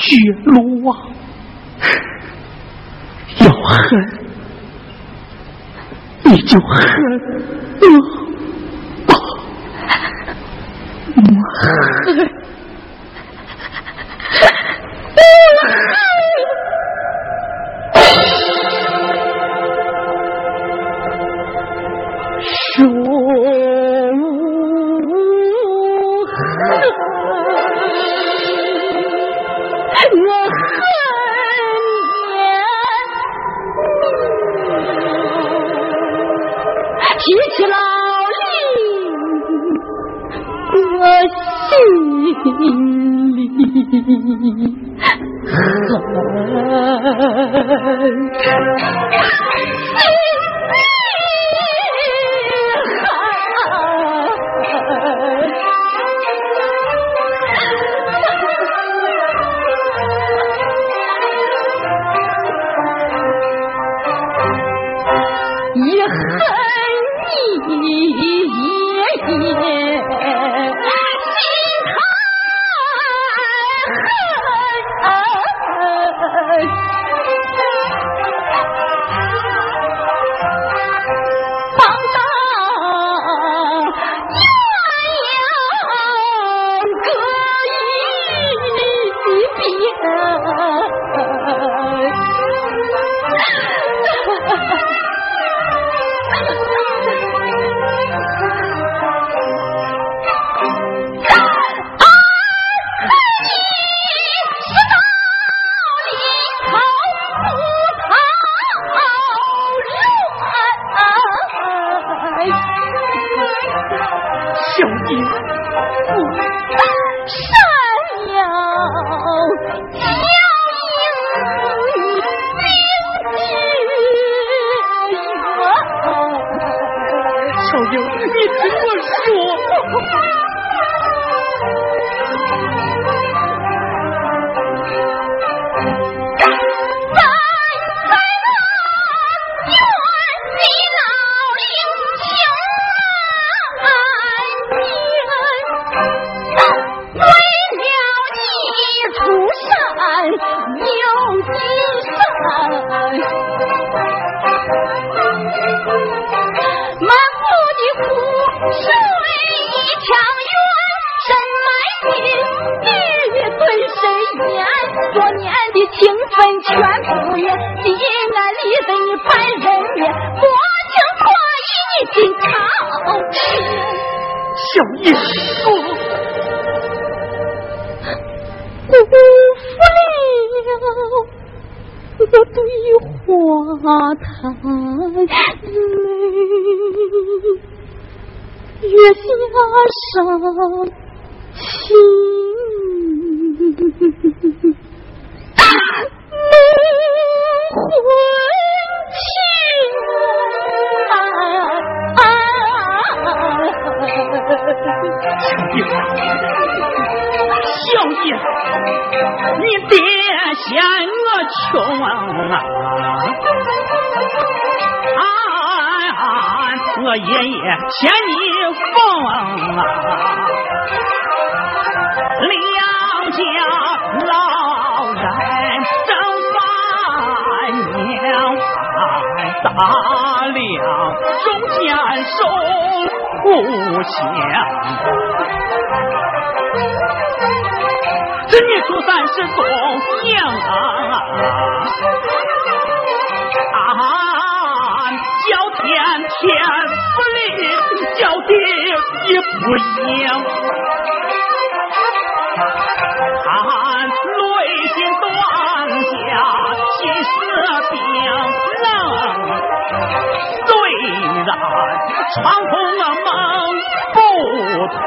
[0.01, 0.97] 绝路啊
[3.39, 4.09] 要恨
[6.23, 6.69] 你就恨
[7.81, 7.87] 我
[11.15, 11.21] 我
[11.53, 12.40] 恨。
[47.71, 48.31] 嗯
[238.87, 239.57] 说咱是东
[240.23, 240.31] 娘
[243.73, 243.77] 啊，
[245.47, 245.81] 叫天
[246.39, 246.41] 天
[247.15, 247.39] 不灵，
[248.17, 248.49] 叫地
[249.27, 249.89] 也不行。
[253.43, 253.45] 看
[254.07, 254.49] 内
[254.87, 255.23] 心断
[255.99, 256.11] 下，
[256.97, 257.29] 心似
[257.91, 257.93] 冰
[258.83, 258.85] 冷。
[260.67, 260.69] 虽
[261.45, 261.49] 然
[262.35, 262.37] 长
[262.69, 263.01] 空梦
[264.13, 264.17] 不
[264.87, 264.99] 同。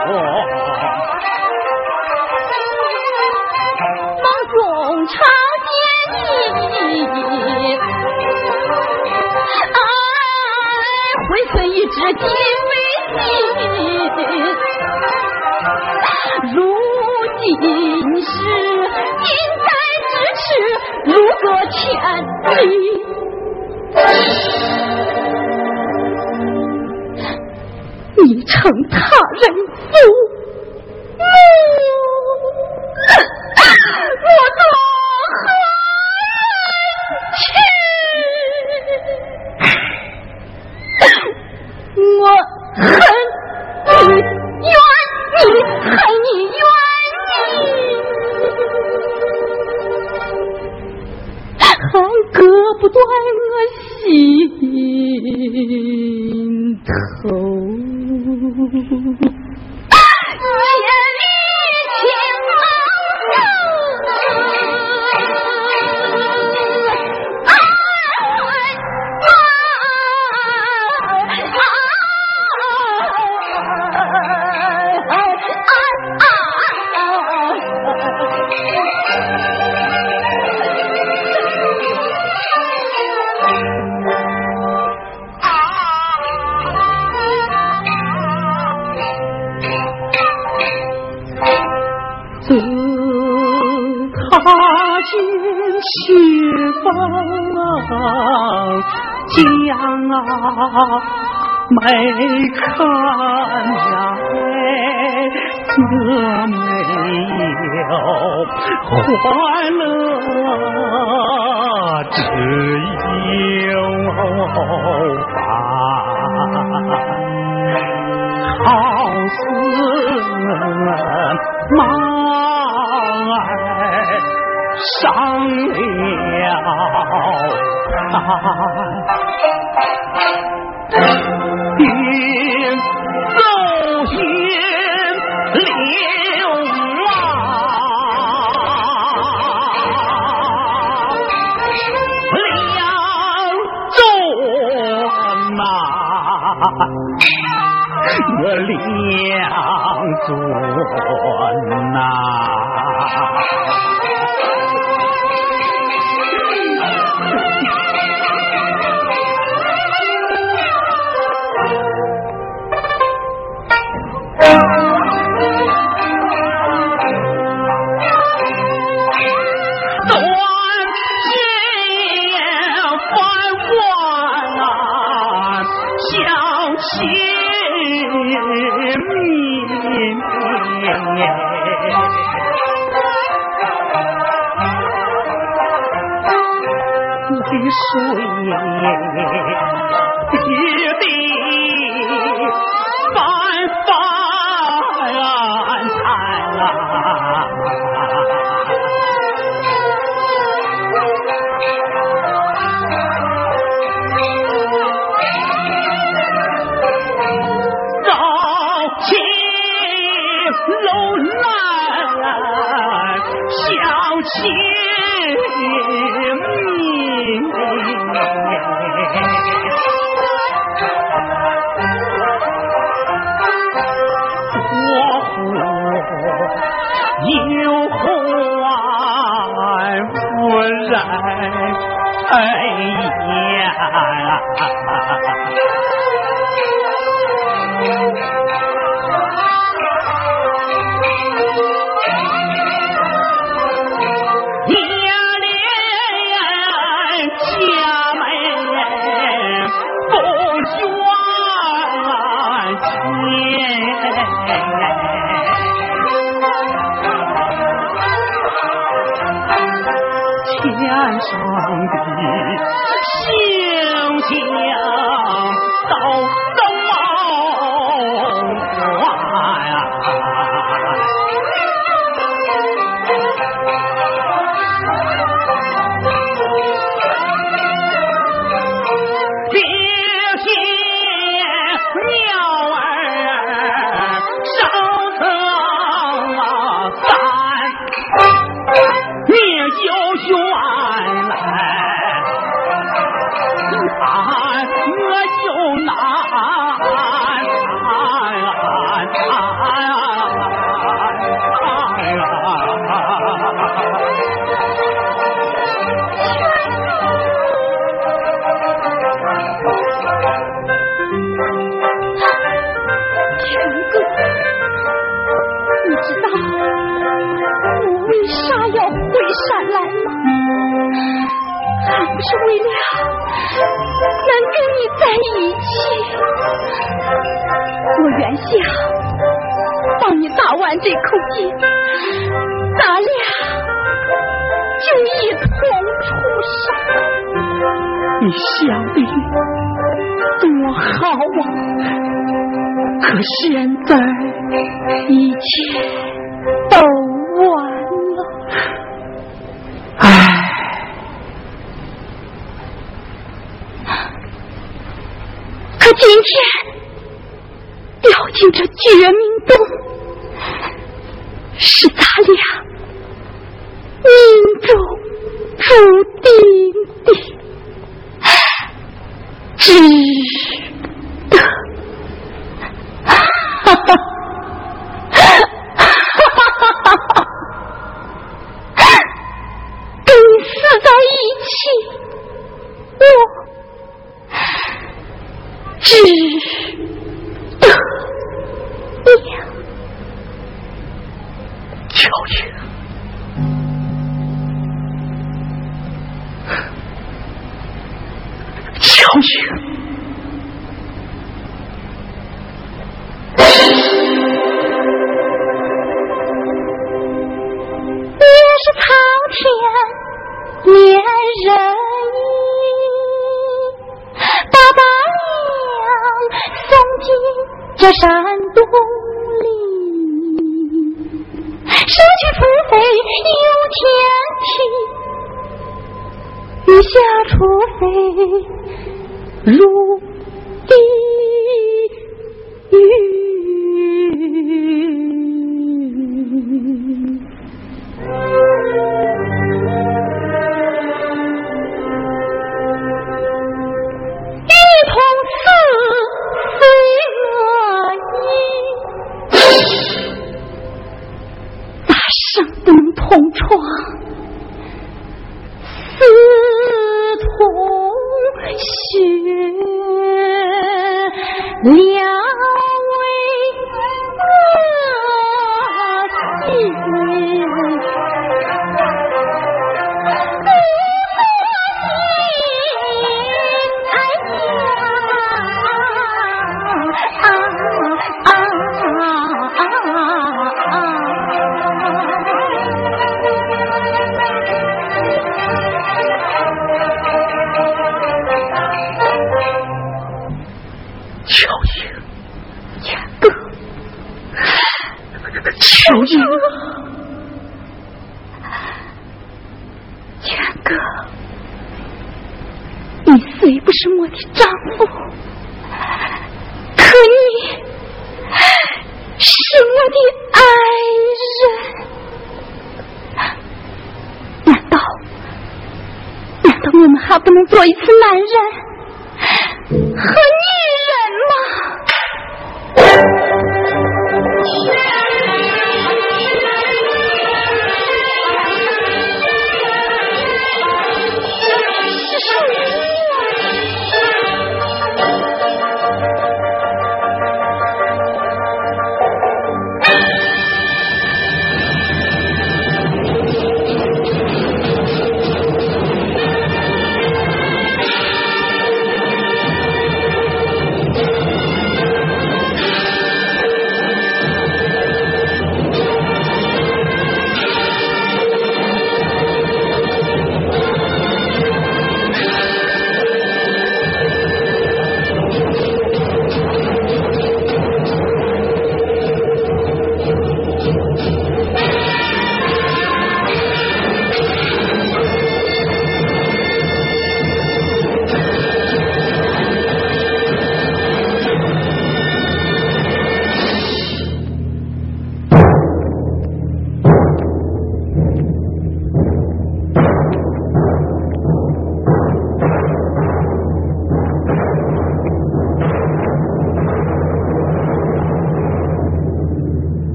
[343.25, 343.54] 是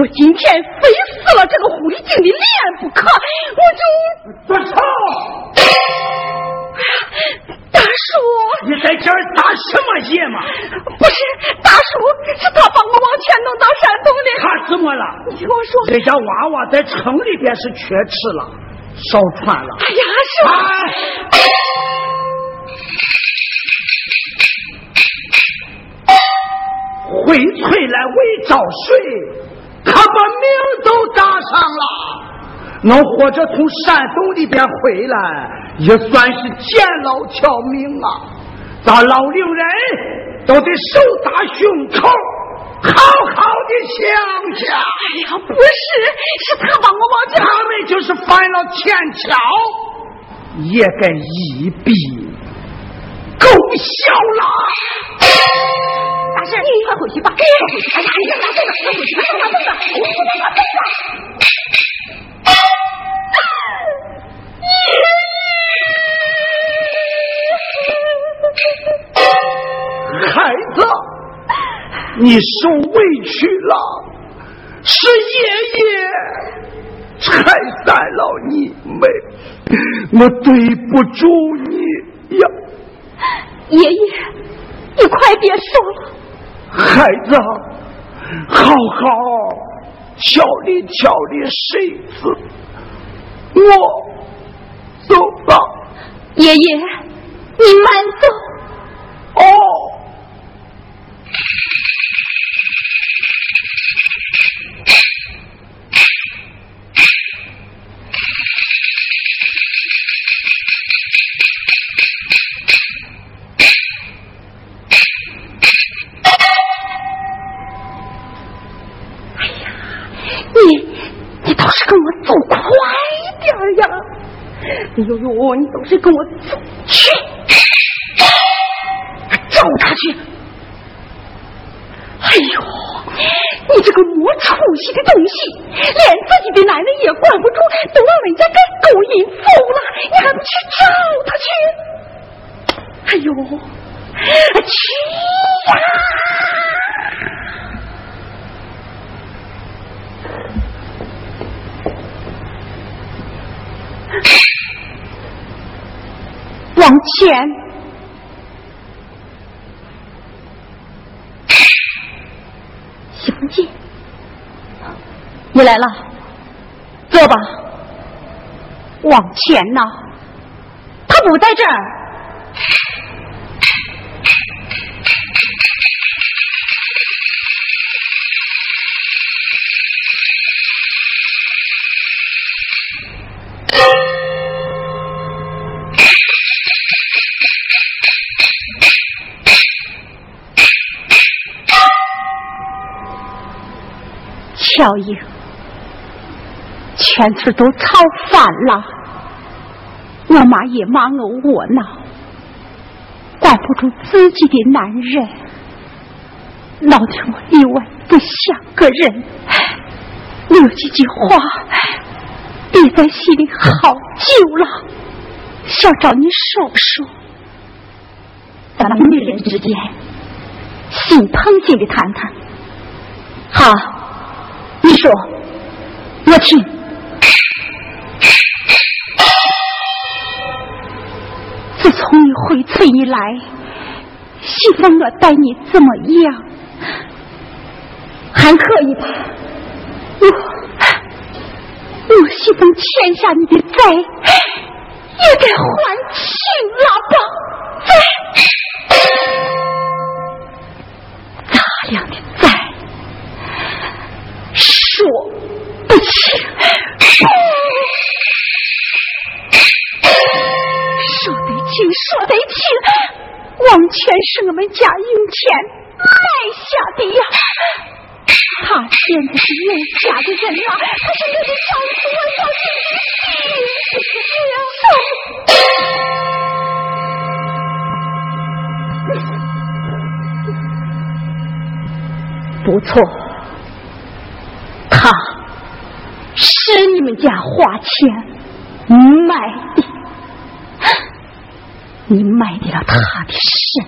[0.00, 2.40] 我我今天非撕了这个狐狸精的脸
[2.80, 3.04] 不可！
[3.52, 3.84] 我就
[4.48, 4.72] 住手！
[7.70, 8.16] 大叔，
[8.64, 10.40] 你在这儿打什么野嘛？
[10.96, 11.20] 不是，
[11.62, 12.00] 大叔，
[12.40, 14.32] 是他把我往前弄到山洞的。
[14.40, 15.04] 他怎么了？
[15.28, 18.48] 你听我说，这家娃娃在城里边是缺吃了，
[19.12, 19.68] 少穿了。
[19.80, 20.02] 哎呀，
[20.32, 20.50] 是吧？
[27.26, 28.16] 回翠来为
[28.46, 28.56] 找
[28.86, 28.96] 水，
[29.84, 30.44] 他把命
[30.84, 31.84] 都搭上了。
[32.82, 35.16] 能活着从山洞里边回来，
[35.78, 38.08] 也算是捡了条命啊！
[38.82, 39.64] 咱老龄人
[40.46, 42.08] 都得手搭胸口，
[42.82, 44.00] 好好的想
[44.56, 44.78] 想。
[44.78, 45.60] 哎呀，不是，
[46.46, 47.44] 是他把我往家。
[47.44, 49.36] 他们就是犯了天条，
[50.72, 51.92] 也该一笔
[53.40, 54.42] 勾销了。
[56.36, 57.42] 大婶，你快回去吧，快回
[57.80, 57.84] 去！
[57.96, 58.78] 哎呀，你干啥去了？
[58.84, 59.10] 快回去！
[59.16, 59.68] 快拿凳子！
[59.98, 60.74] 我我拿凳子。
[70.32, 70.36] 孩
[70.74, 70.78] 子，
[72.18, 72.60] 你受
[72.92, 73.74] 委屈了，
[74.82, 75.40] 是爷
[75.80, 75.82] 爷
[77.18, 77.28] 拆
[77.84, 78.52] 散了你
[78.84, 79.02] 们，
[80.12, 80.48] 我对
[80.90, 81.26] 不住
[81.68, 81.72] 你
[82.38, 82.42] 呀。
[83.68, 84.00] 爷爷，
[84.96, 85.98] 你快别说了。
[86.70, 87.36] 孩子，
[88.48, 89.06] 好好
[90.16, 91.70] 调理调理身
[92.20, 92.20] 子，
[93.54, 93.60] 我
[95.08, 95.14] 走
[95.46, 95.50] 了。
[96.36, 97.88] 爷爷，你慢
[98.20, 98.22] 走。
[99.34, 99.42] 哦。
[121.90, 122.54] 跟我走快
[123.40, 123.50] 点
[123.82, 123.82] 呀！
[124.62, 124.64] 哎
[124.96, 125.26] 呦呦，
[125.56, 126.56] 你倒是跟我走
[126.86, 127.10] 去，
[129.48, 130.14] 找他去！
[132.22, 132.62] 哎呦，
[133.74, 135.34] 你这个没出息的东西，
[135.74, 137.58] 连自己的奶奶也管不住，
[137.92, 138.54] 都让人家给
[138.86, 139.78] 勾引走了，
[140.12, 140.78] 你还不去找
[141.26, 141.44] 他去？
[143.06, 143.34] 哎呦，
[144.62, 144.78] 去
[145.66, 145.74] 呀！
[156.76, 157.48] 往前，
[163.12, 163.68] 小姐，
[165.52, 165.86] 你来了，
[167.10, 167.36] 坐吧。
[169.02, 169.80] 往前呐，
[171.08, 172.00] 他不在这儿。
[194.80, 195.14] 巧英，
[196.96, 197.98] 全村都吵
[198.30, 198.82] 翻了，
[200.28, 201.98] 我妈也骂我窝囊，
[203.38, 205.28] 管不住自己的男人，
[206.80, 209.22] 闹得我里外不像个人。
[210.48, 211.36] 有几句话
[212.72, 214.84] 憋在心里好久了，
[215.66, 217.06] 想找你说说。
[218.78, 219.70] 咱们女人之间
[220.88, 222.32] 心碰心的谈谈。
[223.52, 223.99] 好，
[224.82, 225.10] 你说，
[226.26, 226.64] 我听。
[231.78, 233.18] 自从你回村以来，
[234.40, 235.86] 西风我待你怎么
[236.24, 236.44] 样？
[238.32, 239.06] 还可以吧？
[240.20, 240.26] 我
[242.08, 244.02] 我西风欠下你的债，也
[245.40, 245.68] 该还
[246.12, 246.22] 清
[246.76, 247.14] 了吧？
[255.90, 256.06] 不清。
[261.02, 262.62] 说得清，说得清，
[263.58, 263.98] 王权
[264.30, 265.38] 是我们家用钱
[265.98, 266.04] 买
[266.54, 266.62] 下
[266.96, 267.18] 的呀。
[268.62, 273.92] 他现在是有家的人了，他是我的丈夫，我小
[274.30, 274.58] 心的
[282.64, 282.88] 不错，
[284.90, 284.94] 他
[286.40, 287.86] 是你们家花钱
[289.28, 289.34] 买
[289.76, 289.82] 的。
[292.06, 292.94] 你卖掉了他
[293.24, 293.84] 的肾，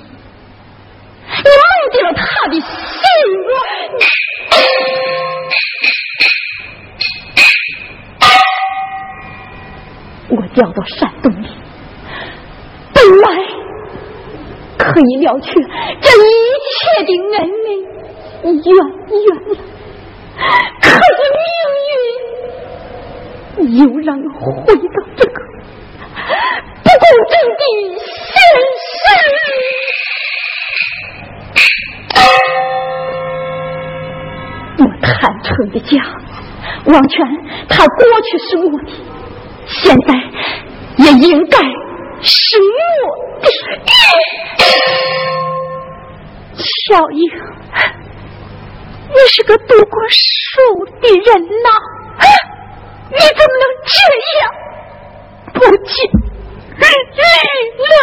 [1.27, 2.67] 你卖掉了他的心，
[10.31, 11.49] 我我调到山东里，
[12.95, 13.27] 本来
[14.79, 16.31] 可以了却这一
[16.71, 17.41] 切的恩
[18.45, 18.65] 恩怨
[19.11, 19.53] 怨了，
[20.81, 21.45] 可是命
[23.59, 24.29] 运又让我
[24.63, 24.83] 回到
[25.17, 25.35] 这个。
[26.83, 27.63] 不公正的
[28.29, 28.37] 现
[28.79, 28.85] 实，
[34.79, 35.11] 我坦
[35.43, 35.91] 诚的讲，
[36.87, 37.13] 王权
[37.69, 38.93] 他过去是我的，
[39.67, 40.09] 现在
[40.99, 41.59] 也应该
[42.21, 43.45] 是我的。
[46.55, 47.21] 小英，
[49.09, 51.69] 你是个读过书的人呐，
[53.13, 53.95] 你怎么能这
[54.41, 54.43] 样？
[55.53, 55.95] 不尽
[56.79, 56.87] 力
[57.79, 57.97] 了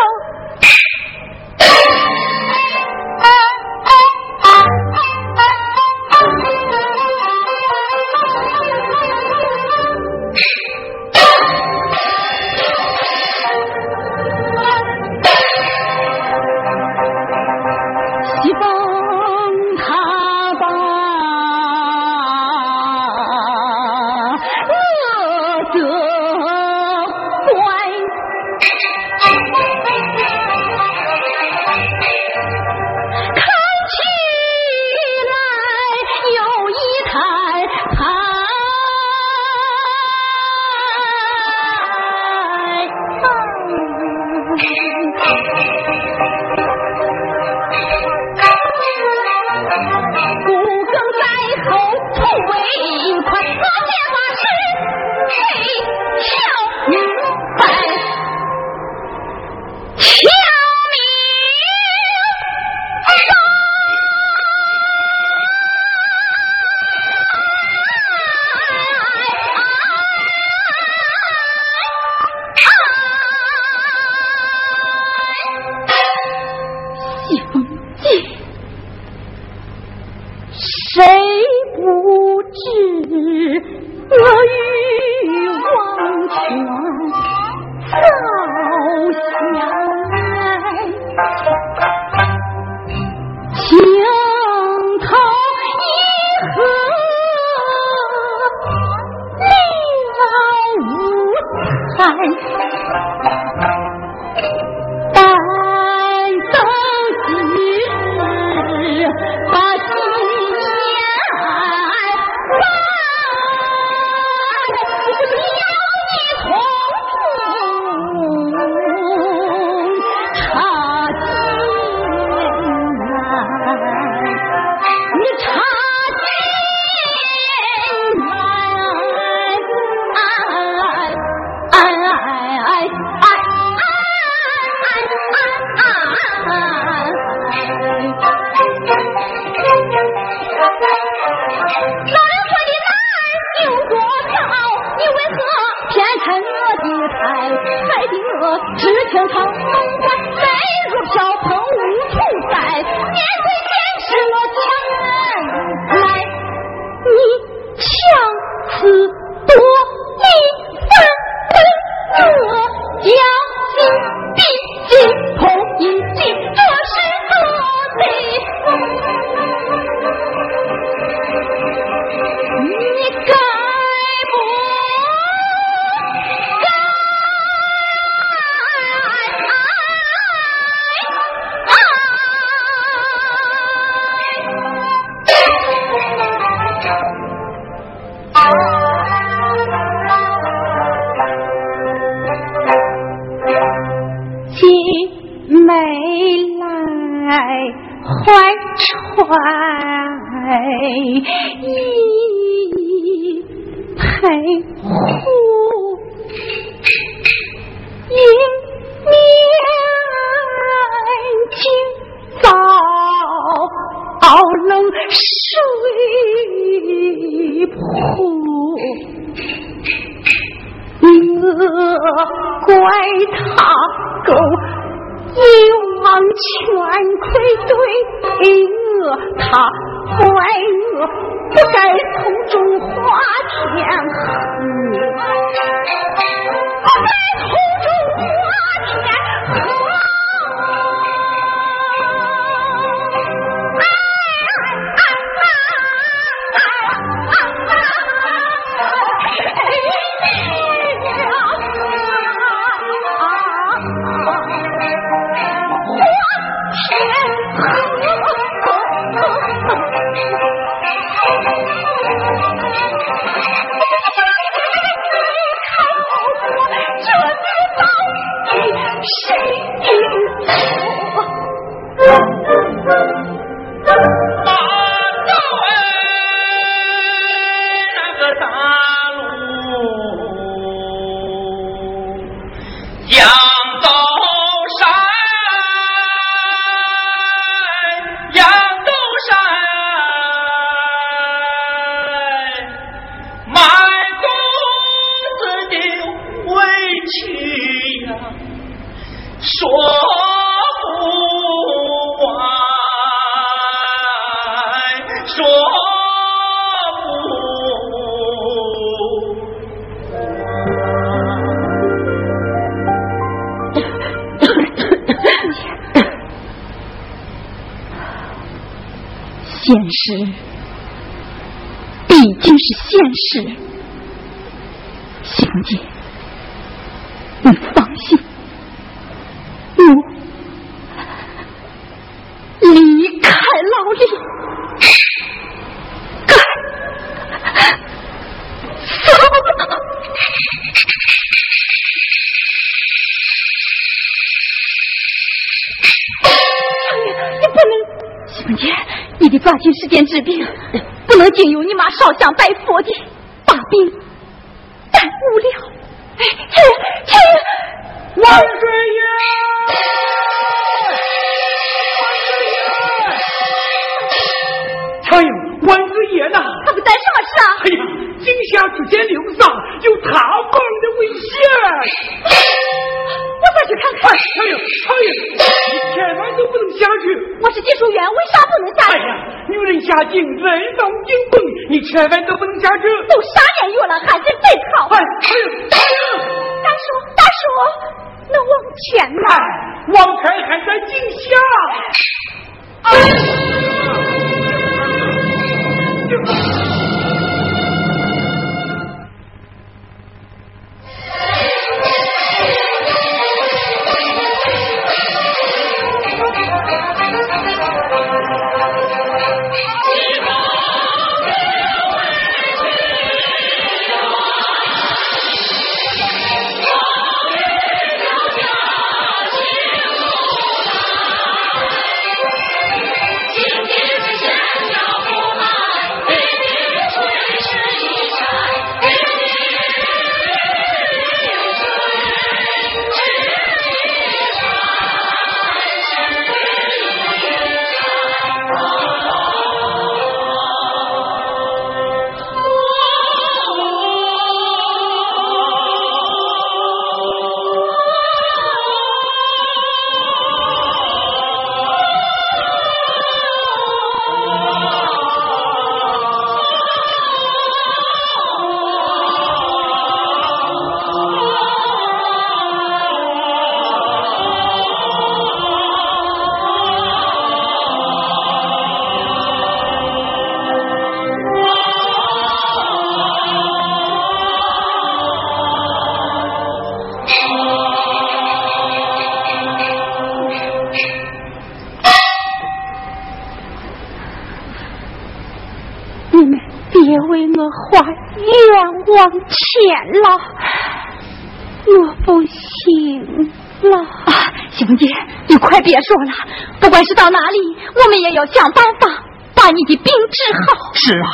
[498.19, 499.01] 要想办法
[499.33, 500.73] 把你的病治好。
[500.73, 501.07] 是啊，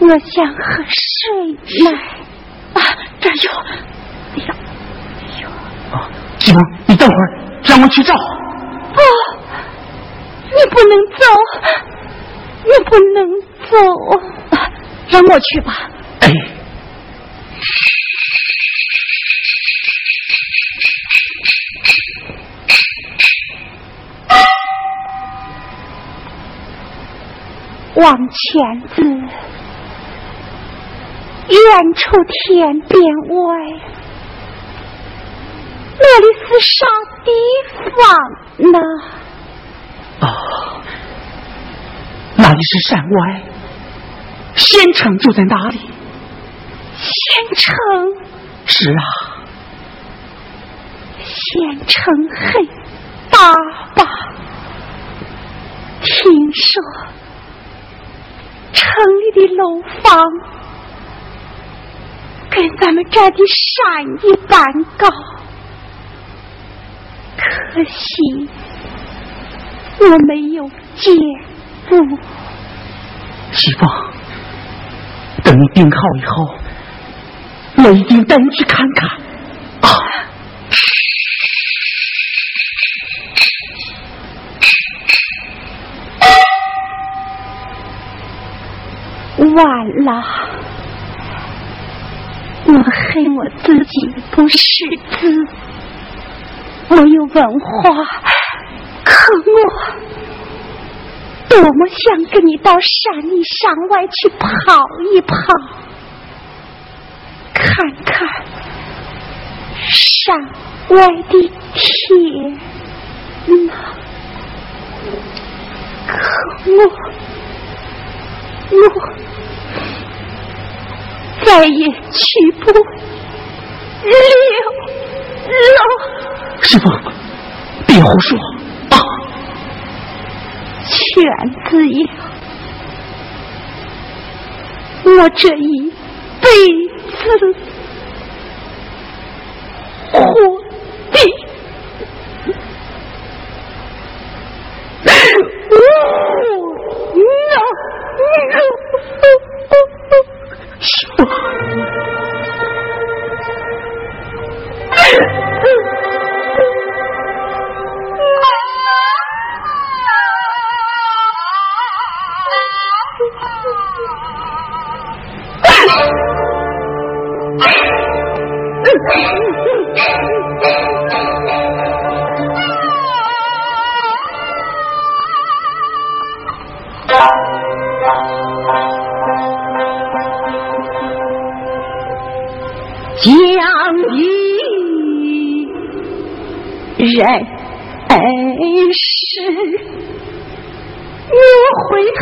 [0.00, 1.92] 我想喝水来。
[2.74, 2.82] 啊，
[3.20, 3.50] 这儿有。
[4.34, 4.54] 哎呀，
[5.20, 5.48] 哎呦！
[5.96, 8.14] 啊，媳妇，你等会儿，让我去找。
[8.14, 9.00] 哦，
[10.50, 11.24] 你不能走，
[12.64, 13.40] 你不能
[13.70, 13.76] 走，
[14.56, 14.58] 啊
[15.08, 15.88] 让我去吧。
[16.20, 16.32] 哎，
[28.00, 29.02] 往前子，
[31.48, 31.58] 远
[31.94, 32.98] 处天边
[33.28, 33.46] 外，
[35.98, 36.86] 那里是啥
[37.24, 37.30] 地
[37.90, 38.00] 方
[38.72, 38.78] 呢？
[40.20, 40.26] 哦，
[42.36, 43.42] 那里是山外，
[44.54, 45.78] 县城就在那里。
[46.96, 47.76] 县城，
[48.64, 49.04] 是啊，
[51.22, 52.66] 县城很
[53.30, 53.52] 大
[53.94, 54.06] 吧？
[56.02, 56.82] 听说
[58.80, 58.88] 城
[59.20, 59.62] 里的楼
[60.02, 60.08] 房
[62.50, 64.64] 跟咱们这的山一般
[64.96, 65.06] 高，
[67.36, 68.48] 可惜
[70.00, 70.66] 我没有
[70.96, 71.14] 见
[71.90, 71.98] 过。
[73.52, 73.86] 媳妇，
[75.44, 76.54] 等你病好以后，
[77.84, 79.19] 我一定带你去看看。
[89.54, 90.22] 晚了，
[92.66, 94.56] 我恨我自己不识
[95.10, 95.46] 字，
[96.88, 97.90] 我有文化，
[99.04, 99.50] 可我。
[101.48, 104.46] 多么想跟你到山里山外去跑
[105.12, 105.34] 一跑，
[107.52, 108.28] 看看
[109.90, 110.40] 山
[110.90, 112.58] 外的天！
[116.06, 116.12] 可
[116.70, 116.78] 我。
[118.72, 118.74] 我
[121.44, 122.78] 再也去不了
[125.88, 125.92] 了。
[126.60, 126.84] 师傅，
[127.86, 128.38] 别胡说
[128.90, 128.96] 啊！
[130.84, 130.90] 全
[131.70, 132.00] 子呀，
[135.04, 135.92] 我这一
[136.40, 136.48] 辈
[137.10, 137.18] 子
[140.12, 140.18] 活
[141.10, 141.18] 的，
[150.86, 151.26] 师傅，
[183.22, 183.30] 将
[184.16, 184.18] 一
[186.96, 187.18] 人
[188.92, 189.30] 世，
[191.28, 191.34] 我
[191.88, 192.20] 回头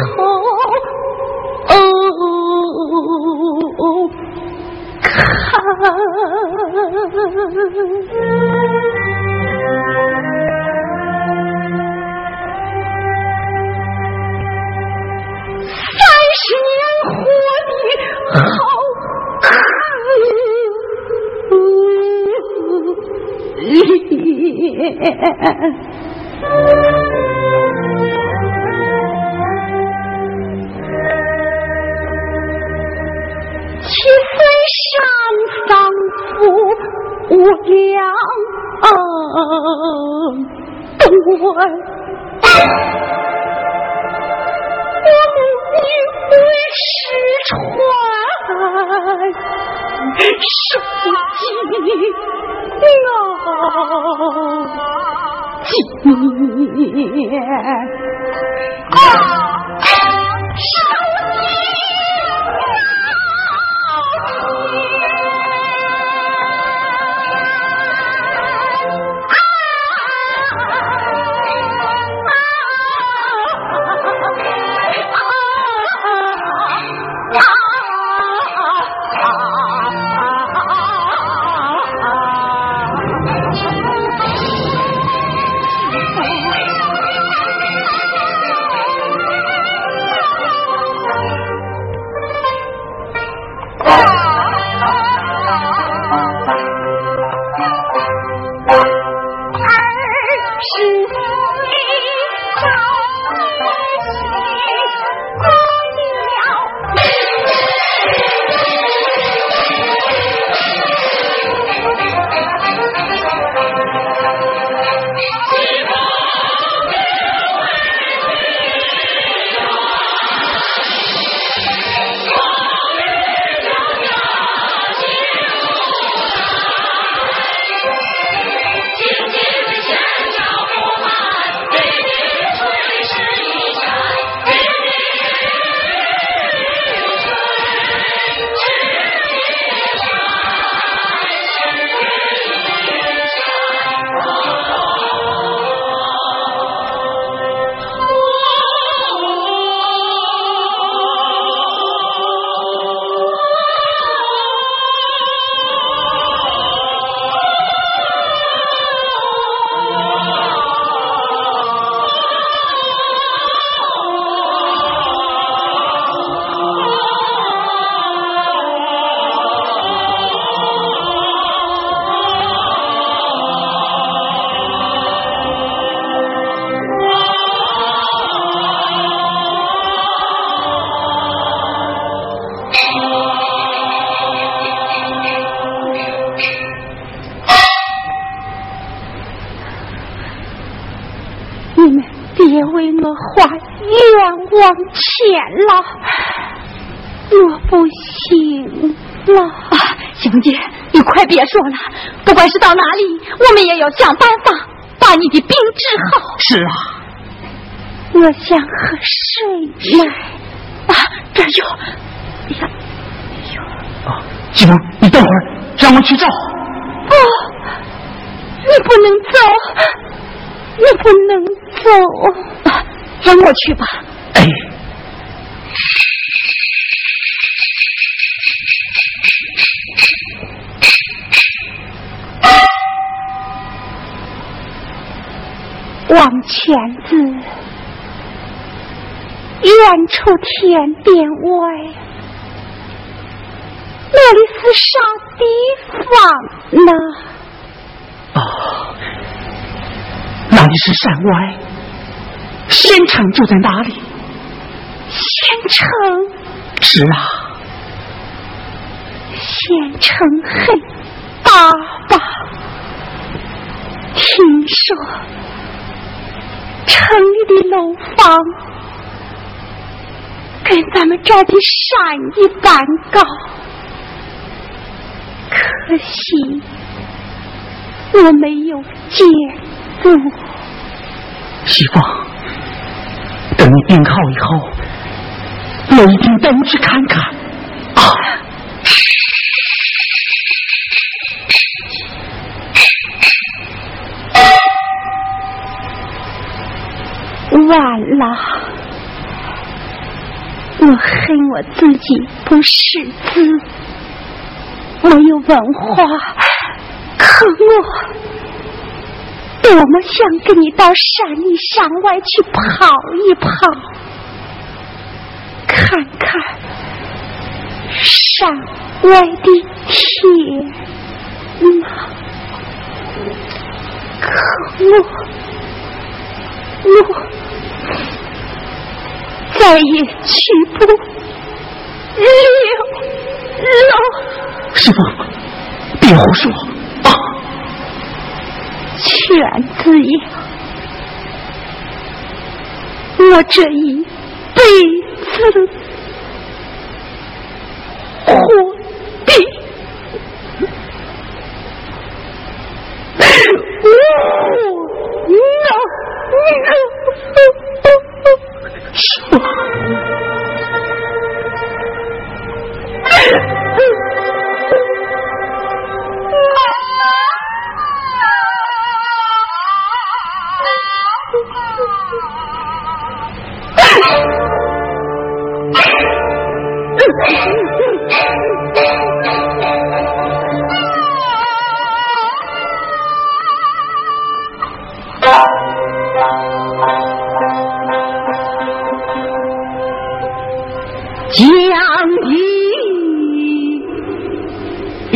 [5.02, 5.14] 看。
[15.98, 16.02] 三
[16.34, 17.16] 十年活
[17.98, 18.02] 的
[18.34, 18.36] 好
[23.58, 23.66] 七
[34.34, 34.38] 岁
[34.84, 34.88] 上
[35.66, 35.68] 丧
[36.28, 36.36] 父
[37.30, 37.74] 无两
[41.00, 41.10] 断，
[45.04, 45.36] 我母
[45.72, 45.78] 女
[46.30, 46.36] 为
[46.74, 46.80] 失
[47.48, 47.50] 传，
[50.70, 50.70] 受
[51.38, 51.82] 尽
[52.78, 54.68] 熬
[57.36, 57.48] 煎。
[58.90, 59.08] 啊！
[60.58, 60.97] 别
[201.38, 201.76] 别说了，
[202.24, 204.52] 不管是到哪里，我们也要想办法
[204.98, 206.36] 把你的病治好。
[206.38, 206.68] 是啊，
[208.12, 208.66] 我想喝
[209.00, 210.04] 水来。
[210.88, 210.94] 啊，
[211.32, 211.64] 这有。
[212.48, 212.68] 哎呀，
[213.30, 213.56] 哎呦！
[214.10, 214.20] 啊，
[214.52, 215.38] 继峰，你等会儿，
[215.78, 216.26] 让我去找。
[216.26, 217.14] 哦，
[218.58, 219.38] 你不能走。
[220.76, 221.44] 你不能
[221.84, 222.82] 走，啊
[223.22, 223.86] 让我去吧。
[224.34, 224.44] 哎，
[236.08, 236.74] 王千
[237.04, 237.16] 子，
[239.62, 241.58] 远处天边外，
[244.12, 244.98] 那里是啥
[245.36, 245.44] 地
[245.92, 246.04] 方
[246.86, 246.90] 呢？
[248.34, 248.40] 哦。
[250.50, 251.56] 那里是山外，
[252.68, 253.92] 县城就在哪里？
[255.10, 255.86] 县城
[256.80, 257.16] 是啊，
[259.34, 260.80] 县城很
[261.42, 261.70] 大
[262.08, 262.18] 吧？
[264.14, 264.96] 听说
[266.88, 266.96] 城
[267.32, 268.36] 里的楼房
[270.64, 273.22] 跟咱们这儿的山一般高，
[275.50, 276.62] 可惜
[278.14, 279.26] 我没有见。
[280.02, 280.12] 过，
[281.66, 281.96] 希望
[283.56, 284.46] 等你病好以后，
[285.90, 287.20] 我一定带你去看看。
[287.96, 288.00] 啊！
[297.50, 298.24] 晚了，
[300.80, 303.60] 我恨我自己不识字，
[305.02, 305.96] 没有文化，
[307.16, 307.66] 可我。
[309.60, 312.50] 多么想跟你到山里山外去跑
[313.26, 313.48] 一跑，
[315.66, 316.30] 看看
[318.00, 318.48] 山
[319.02, 319.98] 外的天
[321.80, 321.86] 呐！
[324.20, 324.26] 可
[324.84, 324.88] 我
[326.84, 326.88] 我
[329.58, 330.38] 再也去
[330.78, 330.92] 不了
[333.84, 334.02] 了。
[334.74, 334.96] 师傅，
[336.00, 336.50] 别胡说
[337.04, 337.06] 啊。
[338.96, 339.06] 犬
[339.78, 340.12] 子呀，
[343.18, 344.04] 我这一
[344.54, 344.60] 辈
[345.24, 345.26] 子
[348.24, 348.30] 活
[349.26, 349.30] 的，
[353.18, 353.24] 我
[378.74, 379.07] 能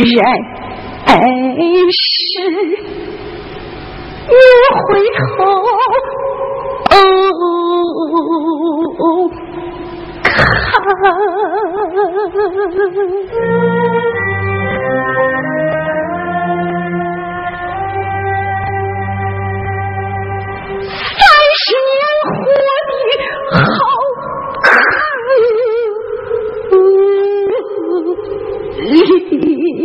[0.03, 0.21] 人
[1.91, 2.31] 世，
[4.27, 4.33] 我
[4.87, 5.25] 回头
[9.29, 9.35] 看，
[21.13, 21.23] 三
[21.59, 21.91] 十年
[22.27, 22.31] 活
[22.89, 22.91] 的
[23.51, 23.57] 好
[24.61, 24.67] 看。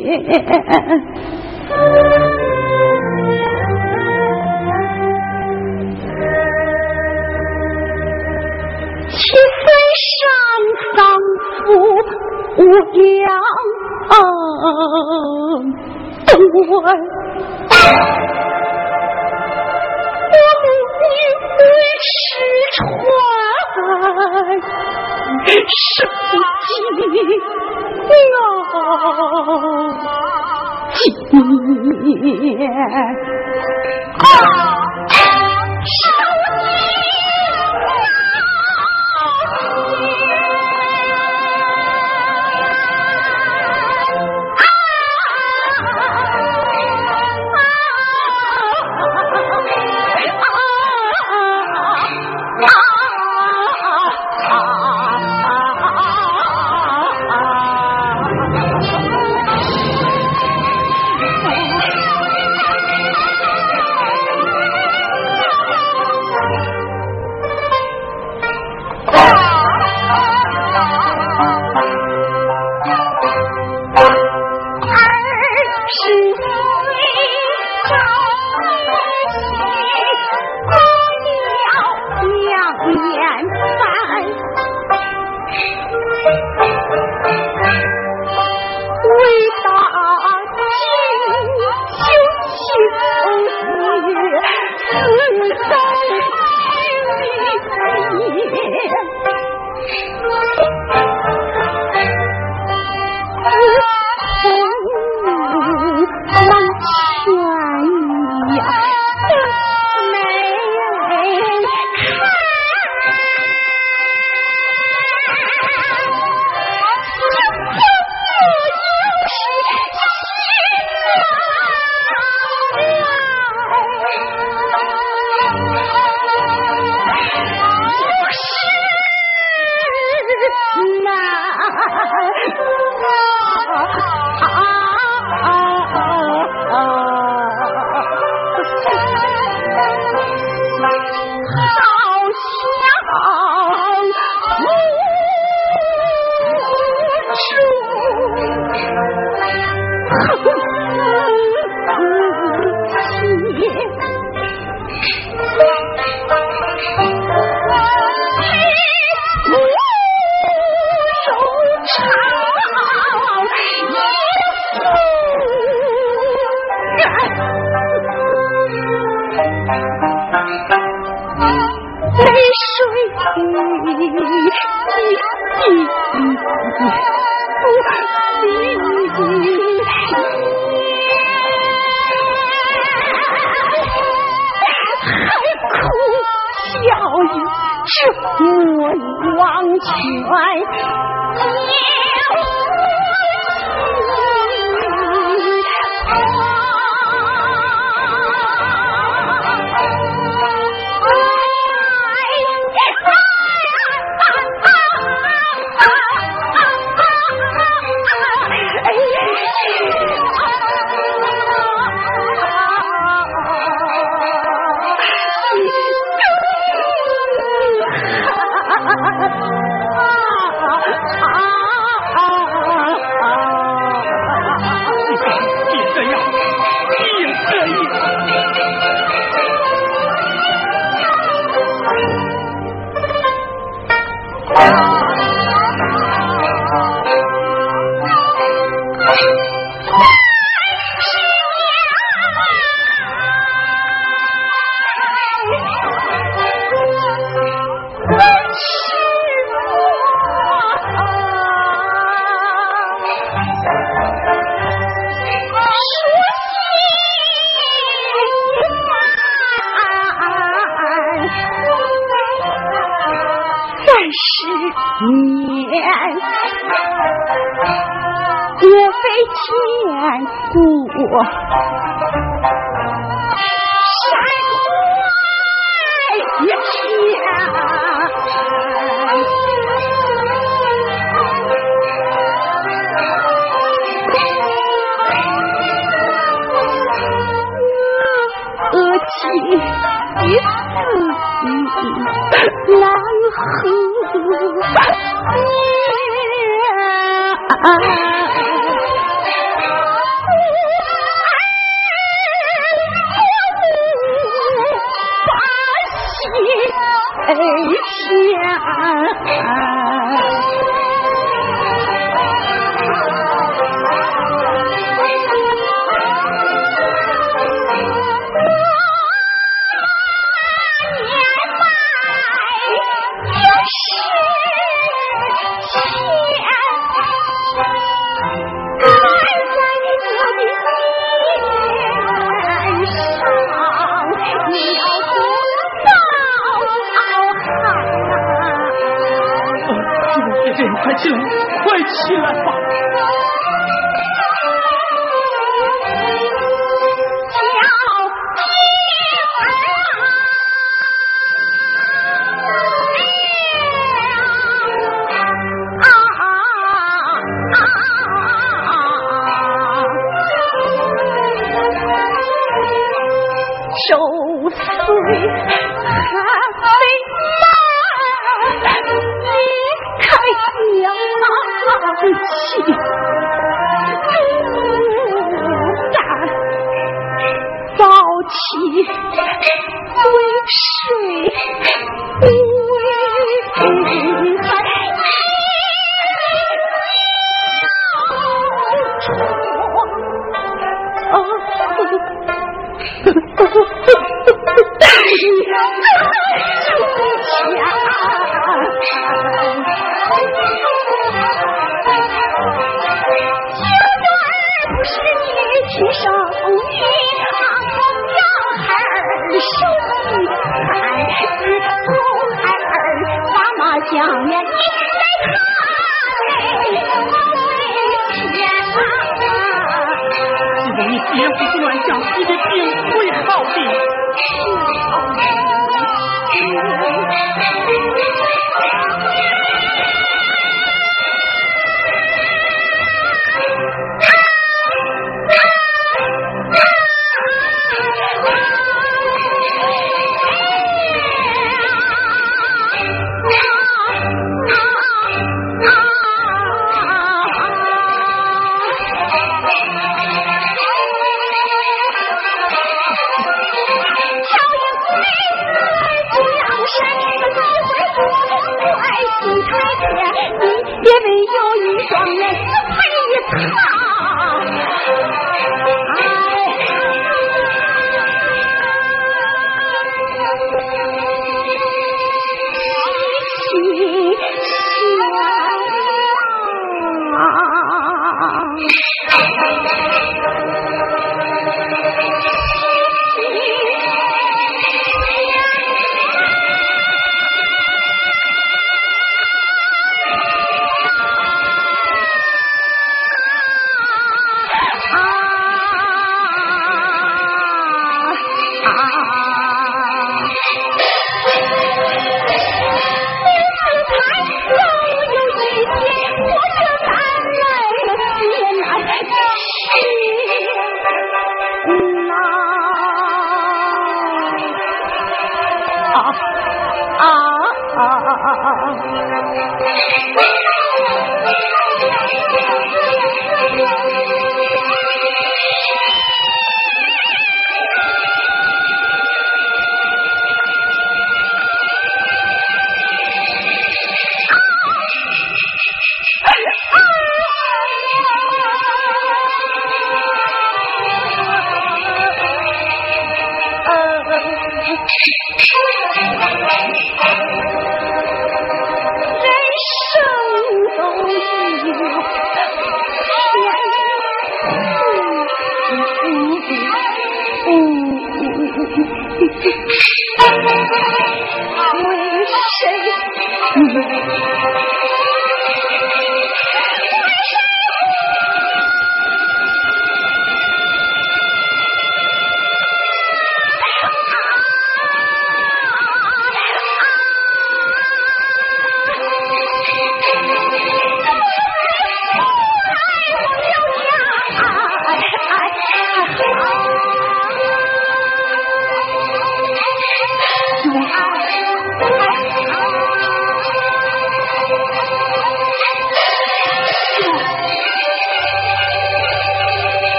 [9.10, 9.68] 七岁
[10.16, 10.22] 上
[10.96, 10.98] 丧
[11.66, 11.68] 父
[12.56, 12.94] 无两
[16.26, 16.38] 断，
[20.32, 20.66] 我母
[21.00, 21.04] 女
[21.58, 21.60] 为
[22.06, 22.08] 吃
[22.76, 22.80] 穿，
[25.68, 25.70] 受
[26.66, 26.68] 尽。
[28.10, 30.00] 哦，
[31.32, 32.80] 今年啊。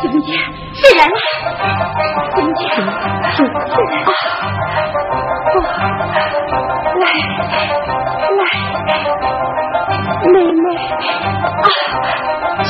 [0.00, 0.30] 姐姐，
[0.72, 1.14] 谁来了？
[2.34, 4.10] 姐姐，谁来了？
[6.94, 7.04] 来
[8.38, 8.40] 来，
[10.32, 10.64] 妹妹
[11.62, 11.68] 啊，
[12.64, 12.68] 去。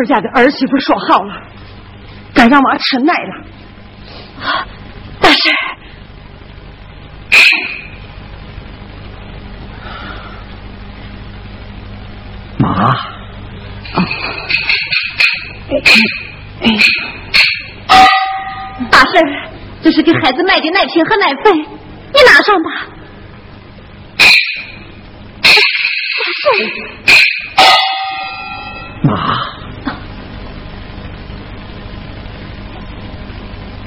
[0.00, 1.34] 跟你二婶家的儿媳妇说好了，
[2.32, 3.44] 该让娃吃奶了。
[5.20, 5.56] 大婶儿，
[12.58, 12.94] 妈，
[18.90, 19.22] 大婶，
[19.82, 21.66] 这是给孩子买的奶瓶和奶粉，你
[22.26, 22.70] 拿上吧。
[26.16, 26.58] 大婶儿，
[29.02, 29.12] 妈，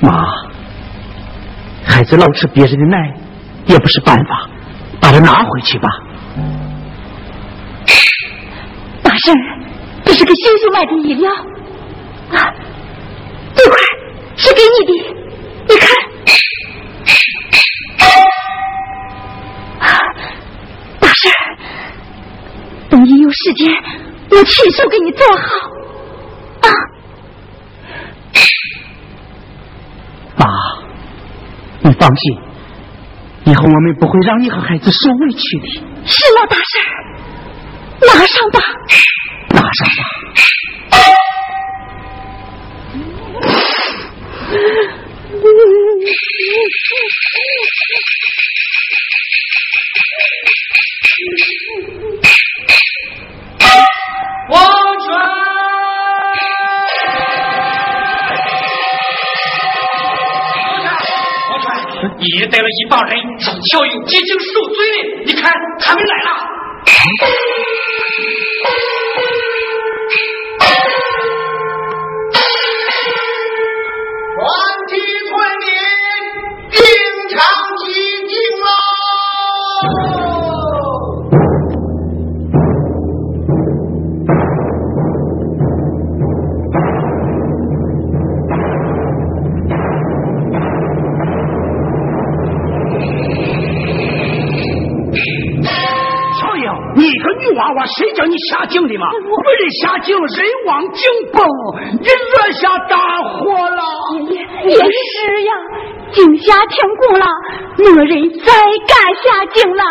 [0.02, 0.26] 妈，
[1.86, 3.12] 孩子老吃别人的奶
[3.66, 4.48] 也不是办法，
[5.02, 5.90] 把它拿回去吧。
[9.02, 9.34] 大婶，
[10.06, 12.54] 这是给星星买的饮料啊，
[13.56, 13.76] 这块
[14.36, 14.94] 是给你的，
[15.70, 15.90] 你看。
[21.00, 21.32] 大婶，
[22.92, 23.74] 等你有时间，
[24.30, 25.42] 我亲手给你做好
[26.62, 26.70] 啊。
[30.38, 30.46] 妈，
[31.82, 32.38] 你放心，
[33.46, 35.68] 以后我们不会让你和孩子受委屈的。
[36.04, 36.92] 是老，大婶儿，
[38.20, 38.60] 拿上吧。
[98.98, 101.46] 没人下井，人往井崩，
[102.00, 103.82] 你惹下大祸了。
[104.66, 105.52] 也是呀，
[106.12, 107.26] 井下停工了，
[107.78, 108.54] 没人再
[108.88, 109.84] 敢下井了。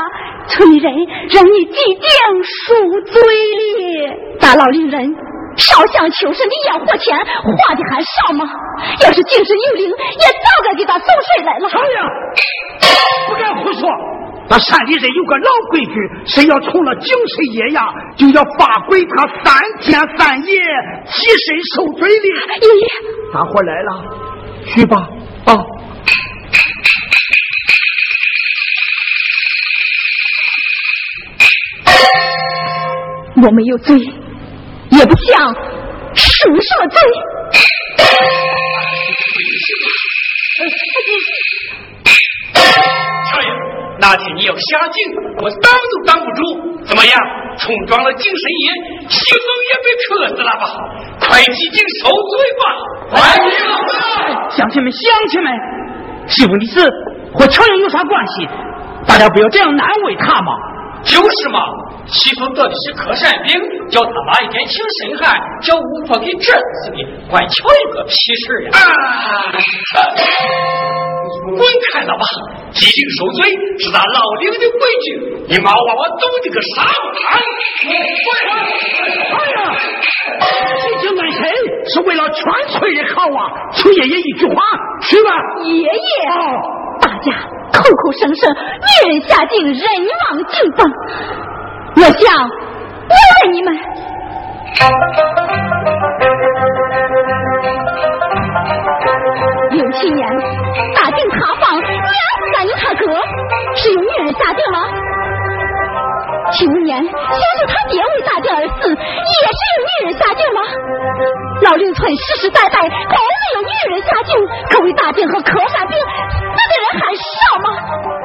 [0.49, 0.93] 村里人
[1.31, 2.05] 让你几顶
[2.43, 4.39] 赎罪哩。
[4.41, 5.15] 大老令人
[5.57, 8.45] 烧香求神的烟火钱花的还少吗？
[9.05, 11.69] 要是精神有灵，也早该给他送水来了。
[11.69, 11.95] 乔英，
[13.29, 13.89] 不敢胡说。
[14.53, 15.95] 那山里人有个老规矩，
[16.27, 17.81] 谁要冲了井神爷呀，
[18.19, 20.61] 就要罚跪他三天三夜，
[21.07, 22.27] 起身受罪的。
[22.61, 22.87] 爷爷，
[23.33, 24.05] 大伙来了，
[24.67, 25.09] 去吧，
[25.47, 25.57] 啊。
[33.43, 35.55] 我没有罪，也不想
[36.15, 37.01] 赎什么罪。
[44.03, 44.99] 那天你要下井，
[45.39, 46.43] 我挡都挡不住。
[46.85, 47.15] 怎么样，
[47.57, 48.75] 冲撞了井神爷，
[49.09, 50.67] 西风也被磕死了吧？
[51.21, 52.65] 快进井受罪吧！
[54.51, 55.01] 乡亲们，乡
[55.31, 55.53] 亲们，
[56.27, 56.83] 西风的事
[57.33, 58.49] 和乔英有啥关系？
[59.07, 60.53] 大家不要这样难为他嘛。
[61.05, 61.61] 就是嘛，
[62.07, 63.55] 西风得的是克山病，
[63.89, 68.71] 叫他妈一天请神汉，叫巫婆给治死的，关乔英个屁事呀！
[68.75, 70.03] 啊！
[71.22, 71.59] 你滚
[71.93, 72.25] 开了吧！
[72.73, 75.07] 激情受罪是咱老领的规矩，
[75.49, 76.93] 你把娃娃懂你个啥玩
[77.89, 77.91] 哎
[79.53, 79.61] 呀！
[80.79, 81.41] 激情安神
[81.93, 83.41] 是为了全村人好啊！
[83.75, 84.55] 求爷爷一句话，
[85.03, 85.31] 去吧。
[85.65, 85.89] 爷爷，
[86.31, 86.41] 哦，
[87.01, 87.33] 大家
[87.73, 88.49] 口口声声
[89.05, 90.81] 女人下井，人亡井崩。
[91.97, 92.49] 我想
[93.09, 93.15] 我
[93.45, 93.69] 问你们，
[99.93, 100.27] 六七年
[100.95, 103.05] 大井塌方，娘子三舅他哥
[103.77, 104.79] 是由女人下定吗？
[106.51, 107.13] 七五年年，先
[107.59, 110.61] 是他爹为大殿而死，也是有女人下定吗？
[111.63, 112.95] 老令村世世代代都没
[113.55, 114.35] 有女人下定，
[114.71, 116.05] 可为大定和柯山兵死
[116.71, 117.31] 的人还少
[117.63, 117.69] 吗？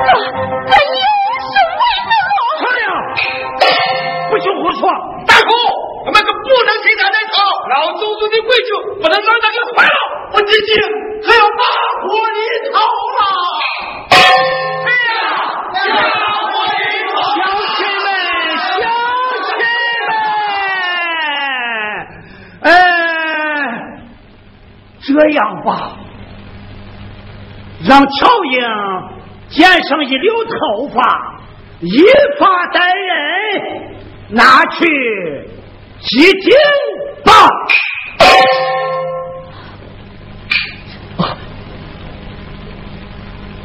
[0.05, 1.03] 这这有
[1.43, 1.83] 什么为
[2.63, 2.87] 哎呀，
[4.37, 4.87] 不许胡说！
[5.25, 5.49] 大姑，
[6.05, 7.41] 我们可不能听他那套，
[7.73, 8.69] 老祖宗的规矩
[9.01, 9.97] 不能让他给坏了。
[10.33, 10.69] 我今天
[11.23, 11.63] 可要大
[12.03, 12.05] 破
[12.37, 12.39] 一
[12.71, 12.77] 套
[13.17, 13.19] 了。
[14.11, 14.15] 哎
[15.17, 15.89] 呀，
[17.33, 17.35] 乡
[17.73, 18.07] 亲们，
[18.77, 18.79] 乡
[19.41, 19.49] 亲
[20.05, 20.13] 们，
[22.61, 22.69] 哎，
[25.01, 25.97] 这样吧，
[27.89, 28.53] 让乔英
[29.49, 30.55] 剪上一绺头
[30.93, 31.01] 发，
[31.79, 32.05] 一
[32.37, 33.97] 发带人
[34.29, 34.85] 拿去
[36.01, 36.53] 祭顶
[37.23, 37.31] 吧。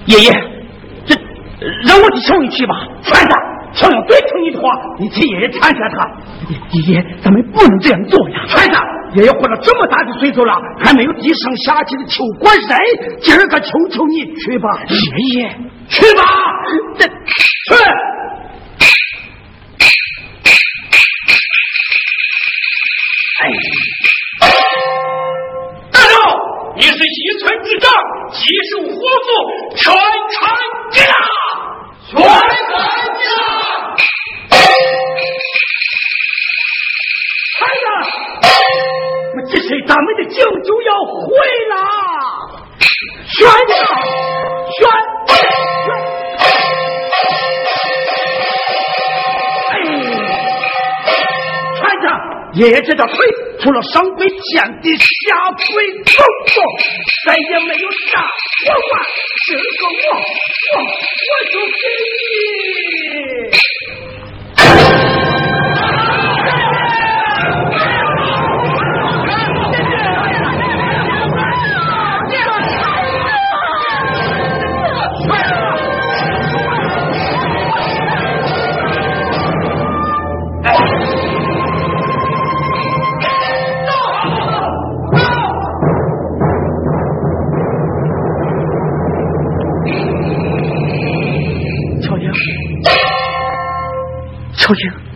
[0.07, 0.31] 爷爷，
[1.07, 1.15] 这
[1.85, 2.75] 让我去求你去吧。
[3.05, 3.29] 孩子，
[3.73, 4.69] 乔英别听你的话，
[4.99, 6.11] 你替爷爷劝劝他。
[6.71, 8.45] 爷爷，咱们不能这样做呀。
[8.49, 8.77] 孩子，
[9.15, 14.69] 爷爷活到这么大的岁数了，还没有低声下气的求过人，今儿个求求你去吧。
[14.89, 15.57] 爷爷，
[15.89, 16.23] 去吧，
[16.99, 17.13] 这去。
[25.91, 26.15] 大佬，
[26.77, 27.93] 你是一村之长，
[28.31, 28.41] 既
[28.71, 29.29] 属虎族，
[29.77, 30.41] 全传
[30.93, 31.15] 你了，
[32.09, 32.73] 全传
[33.15, 33.35] 你了。
[37.61, 37.87] 哎呀，
[39.35, 41.23] 我这是咱们的酒就要回
[41.69, 41.75] 了，
[43.27, 43.51] 选呀，
[44.79, 44.81] 选
[52.55, 53.17] 爷爷这条腿
[53.61, 55.05] 除了上跪天地下
[55.73, 56.13] 跪祖
[56.53, 56.63] 宗，
[57.27, 58.21] 再也没有啥
[58.69, 58.93] 我管，
[59.47, 59.91] 这个我
[60.69, 60.71] 我
[61.29, 61.83] 我就给
[62.19, 62.21] 你。
[94.63, 95.12] 超英，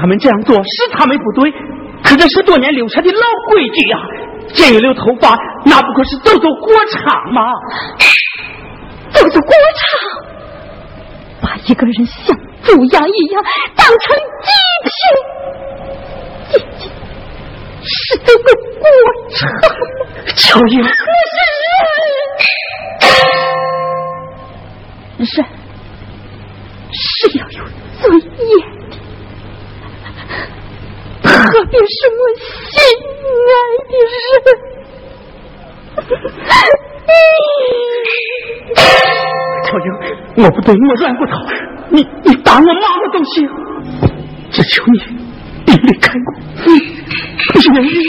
[0.00, 1.50] 他们这样做是他们不对，
[2.02, 3.98] 可这是多年留下的老规矩呀。
[4.48, 5.36] 剪一绺头发，
[5.66, 7.42] 那不过是走走过场吗？
[9.12, 9.84] 走走过场，
[11.42, 13.44] 把一个人像猪羊一样
[13.76, 14.48] 当成祭
[16.48, 16.60] 品，
[17.82, 18.88] 是走个过
[19.36, 19.38] 场。
[20.34, 20.90] 乔英，我是
[25.18, 25.20] 人，人
[26.90, 27.58] 是要有
[28.00, 28.04] 尊
[28.48, 28.77] 严
[30.28, 32.20] 的，特别是我
[32.70, 32.76] 心
[33.48, 33.52] 爱
[33.88, 34.16] 的人。
[39.64, 39.86] 乔英，
[40.44, 41.32] 我不对，我软骨头，
[41.90, 43.48] 你你打我骂我都行，
[44.50, 44.98] 只求你
[45.66, 46.18] 别离开我，
[46.66, 46.70] 你
[47.74, 47.86] 愿意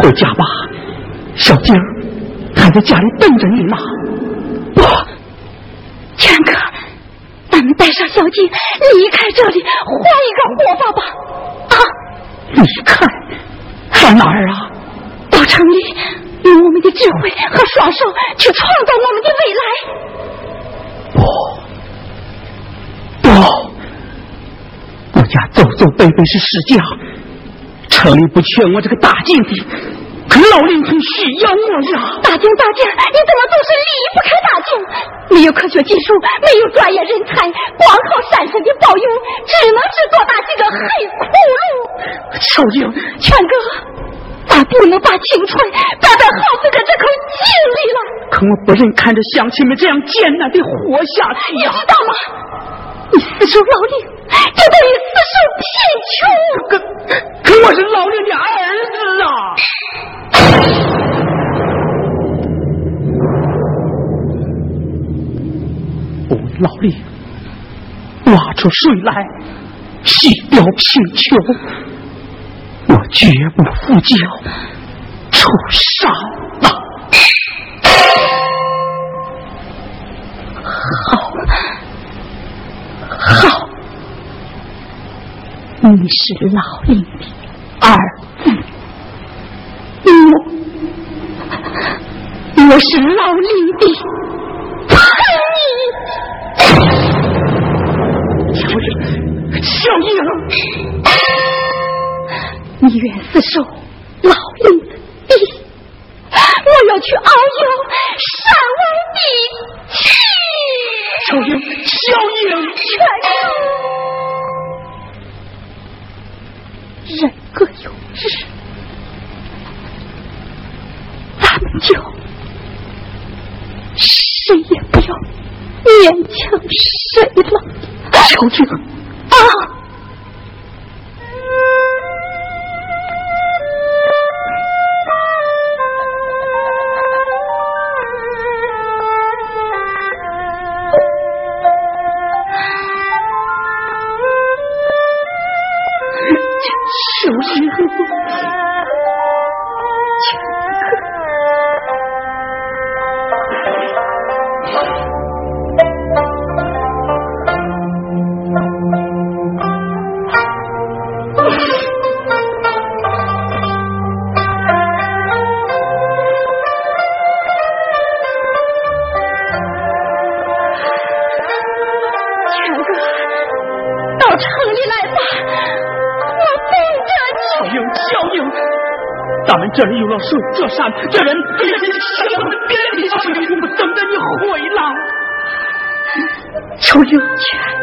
[0.00, 0.44] 回家吧，
[1.36, 1.74] 小静，
[2.56, 3.76] 还在家里等着你呢。
[4.74, 4.82] 不，
[6.16, 6.52] 全哥，
[7.50, 9.94] 咱们带上小静离开这里，换
[10.26, 11.00] 一个活法吧。
[11.70, 11.76] 啊，
[12.54, 13.06] 离开？
[14.02, 14.70] 到哪儿啊？
[15.30, 15.94] 到城里，
[16.42, 18.04] 用我们的智慧和双手
[18.36, 19.62] 去创造我们的未来。
[21.14, 21.22] 不，
[23.22, 23.28] 不，
[25.18, 26.82] 我家祖祖辈辈是世家。
[28.04, 29.48] 城里不缺我这个大劲的，
[30.28, 31.56] 可老林村需要我
[31.96, 32.20] 呀！
[32.20, 34.68] 大劲大劲，你怎么总是离不开大劲？
[35.32, 36.12] 没有科学技术，
[36.44, 39.08] 没有专业人才，光靠山神的保佑，
[39.48, 40.84] 只能是多大几个黑
[41.16, 41.56] 窟窿。
[42.44, 43.56] 小英，全哥，
[44.52, 47.40] 咱不能把青春白白耗费在这口井
[47.72, 47.98] 里了。
[48.36, 51.72] 可我不忍看着乡亲们这样艰难的活下去呀！
[51.72, 52.12] 你知道吗？
[53.16, 53.96] 你死守老林，
[54.54, 55.64] 就等于死守贫
[56.14, 56.18] 穷。
[56.70, 56.72] 可
[57.42, 58.42] 可我是老林的儿
[58.92, 59.26] 子啊！
[66.30, 66.84] 我为老林
[68.34, 69.12] 挖出水来，
[70.02, 71.38] 洗掉贫穷，
[72.88, 74.16] 我绝不负教
[75.30, 76.10] 出山
[85.86, 87.08] 你是老林的
[87.80, 87.86] 儿
[88.42, 88.48] 子，
[90.06, 90.10] 我
[92.64, 93.84] 我是老林的
[94.88, 94.96] 叛
[95.52, 95.60] 逆。
[98.56, 98.88] 小英，
[99.62, 100.08] 小英，
[102.80, 103.60] 你愿死守
[104.22, 104.90] 老林的，
[106.30, 107.28] 我要去遨
[107.60, 107.64] 游
[108.18, 108.32] 山
[108.78, 108.80] 外
[109.12, 109.20] 的
[109.92, 109.94] 天。
[111.26, 111.48] 小英，
[111.84, 111.94] 小
[112.40, 112.82] 英，全
[117.06, 118.28] 人各有志，
[121.40, 121.94] 咱们就
[123.96, 125.14] 谁也不要
[125.84, 127.62] 勉强谁了。
[128.28, 129.36] 求求，啊！
[179.74, 183.14] 这里有了水这山，这人这人生魂别离，我
[183.76, 184.80] 等着你回来。
[186.80, 187.73] 楚有全哥。